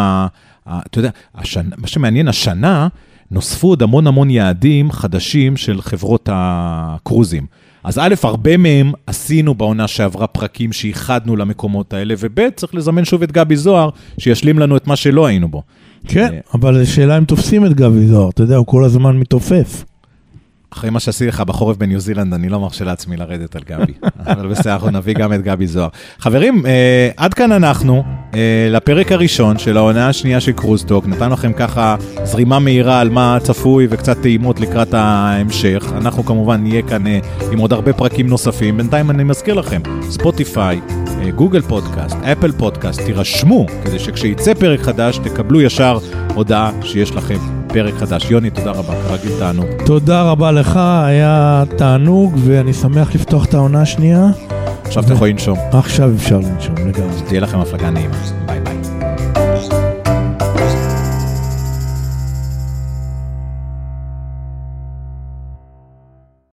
אתה 0.67 0.99
יודע, 0.99 1.09
השנה, 1.35 1.75
מה 1.77 1.87
שמעניין, 1.87 2.27
השנה 2.27 2.87
נוספו 3.31 3.67
עוד 3.67 3.81
המון 3.83 4.07
המון 4.07 4.29
יעדים 4.29 4.91
חדשים 4.91 5.57
של 5.57 5.81
חברות 5.81 6.29
הקרוזים. 6.31 7.45
אז 7.83 7.99
א', 7.99 8.13
הרבה 8.23 8.57
מהם 8.57 8.91
עשינו 9.07 9.55
בעונה 9.55 9.87
שעברה 9.87 10.27
פרקים 10.27 10.73
שייחדנו 10.73 11.35
למקומות 11.35 11.93
האלה, 11.93 12.13
וב', 12.19 12.49
צריך 12.55 12.75
לזמן 12.75 13.05
שוב 13.05 13.23
את 13.23 13.31
גבי 13.31 13.55
זוהר, 13.55 13.89
שישלים 14.17 14.59
לנו 14.59 14.77
את 14.77 14.87
מה 14.87 14.95
שלא 14.95 15.25
היינו 15.25 15.47
בו. 15.47 15.63
כן, 16.07 16.27
אה, 16.33 16.39
אבל 16.53 16.81
השאלה 16.81 17.17
אם 17.17 17.25
תופסים 17.25 17.65
את 17.65 17.73
גבי 17.73 18.07
זוהר, 18.07 18.29
אתה 18.29 18.43
יודע, 18.43 18.55
הוא 18.55 18.65
כל 18.65 18.83
הזמן 18.83 19.17
מתעופף. 19.17 19.83
אחרי 20.73 20.89
מה 20.89 20.99
שעשיתי 20.99 21.27
לך 21.27 21.41
בחורף 21.41 21.77
בניו 21.77 21.99
זילנד, 21.99 22.33
אני 22.33 22.49
לא 22.49 22.59
מרשה 22.59 22.85
לעצמי 22.85 23.17
לרדת 23.17 23.55
על 23.55 23.61
גבי. 23.69 23.93
אבל 24.31 24.47
בסדר, 24.47 24.73
אנחנו 24.73 24.89
נביא 24.89 25.13
גם 25.13 25.33
את 25.33 25.41
גבי 25.41 25.67
זוהר. 25.67 25.89
חברים, 26.19 26.65
אה, 26.65 27.09
עד 27.17 27.33
כאן 27.33 27.51
אנחנו, 27.51 28.03
אה, 28.35 28.67
לפרק 28.71 29.11
הראשון 29.11 29.57
של 29.57 29.77
העונה 29.77 30.09
השנייה 30.09 30.39
של 30.39 30.51
קרוזטוק. 30.51 31.07
נתנו 31.07 31.33
לכם 31.33 31.53
ככה 31.53 31.95
זרימה 32.23 32.59
מהירה 32.59 32.99
על 32.99 33.09
מה 33.09 33.37
צפוי 33.41 33.87
וקצת 33.89 34.17
טעימות 34.21 34.59
לקראת 34.59 34.93
ההמשך. 34.93 35.93
אנחנו 35.97 36.25
כמובן 36.25 36.61
נהיה 36.61 36.81
כאן 36.81 37.07
אה, 37.07 37.19
עם 37.51 37.59
עוד 37.59 37.73
הרבה 37.73 37.93
פרקים 37.93 38.27
נוספים. 38.27 38.77
בינתיים 38.77 39.09
אני 39.11 39.23
מזכיר 39.23 39.53
לכם, 39.53 39.81
ספוטיפיי, 40.09 40.79
אה, 41.21 41.31
גוגל 41.31 41.61
פודקאסט, 41.61 42.15
אפל 42.23 42.51
פודקאסט, 42.51 43.01
תירשמו, 43.01 43.65
כדי 43.85 43.99
שכשיצא 43.99 44.53
פרק 44.53 44.79
חדש 44.79 45.17
תקבלו 45.17 45.61
ישר 45.61 45.97
הודעה 46.35 46.71
שיש 46.81 47.11
לכם 47.11 47.62
פרק 47.73 47.93
חדש. 47.93 48.31
יוני, 48.31 48.49
תודה 48.49 48.71
רבה, 48.71 48.93
כרגיל 49.07 49.31
תענוג. 49.39 49.65
תודה 49.85 50.21
רבה 50.21 50.51
לך, 50.51 50.79
היה 51.05 51.63
תענוג, 51.77 52.33
ואני 52.43 52.73
שמח 52.73 53.15
לפתוח 53.15 53.45
את 53.45 53.53
העונה 53.53 53.81
השנייה. 53.81 54.27
עכשיו 54.85 55.03
אתה 55.03 55.13
יכול 55.13 55.29
לנשום. 55.29 55.57
עכשיו 55.71 56.11
אפשר 56.15 56.37
לנשום 56.37 56.75
לגמרי. 56.75 57.21
תהיה 57.27 57.41
לכם 57.41 57.59
הפלגה 57.59 57.89
נעימה. 57.89 58.15
ביי 58.45 58.59
ביי. 58.59 58.82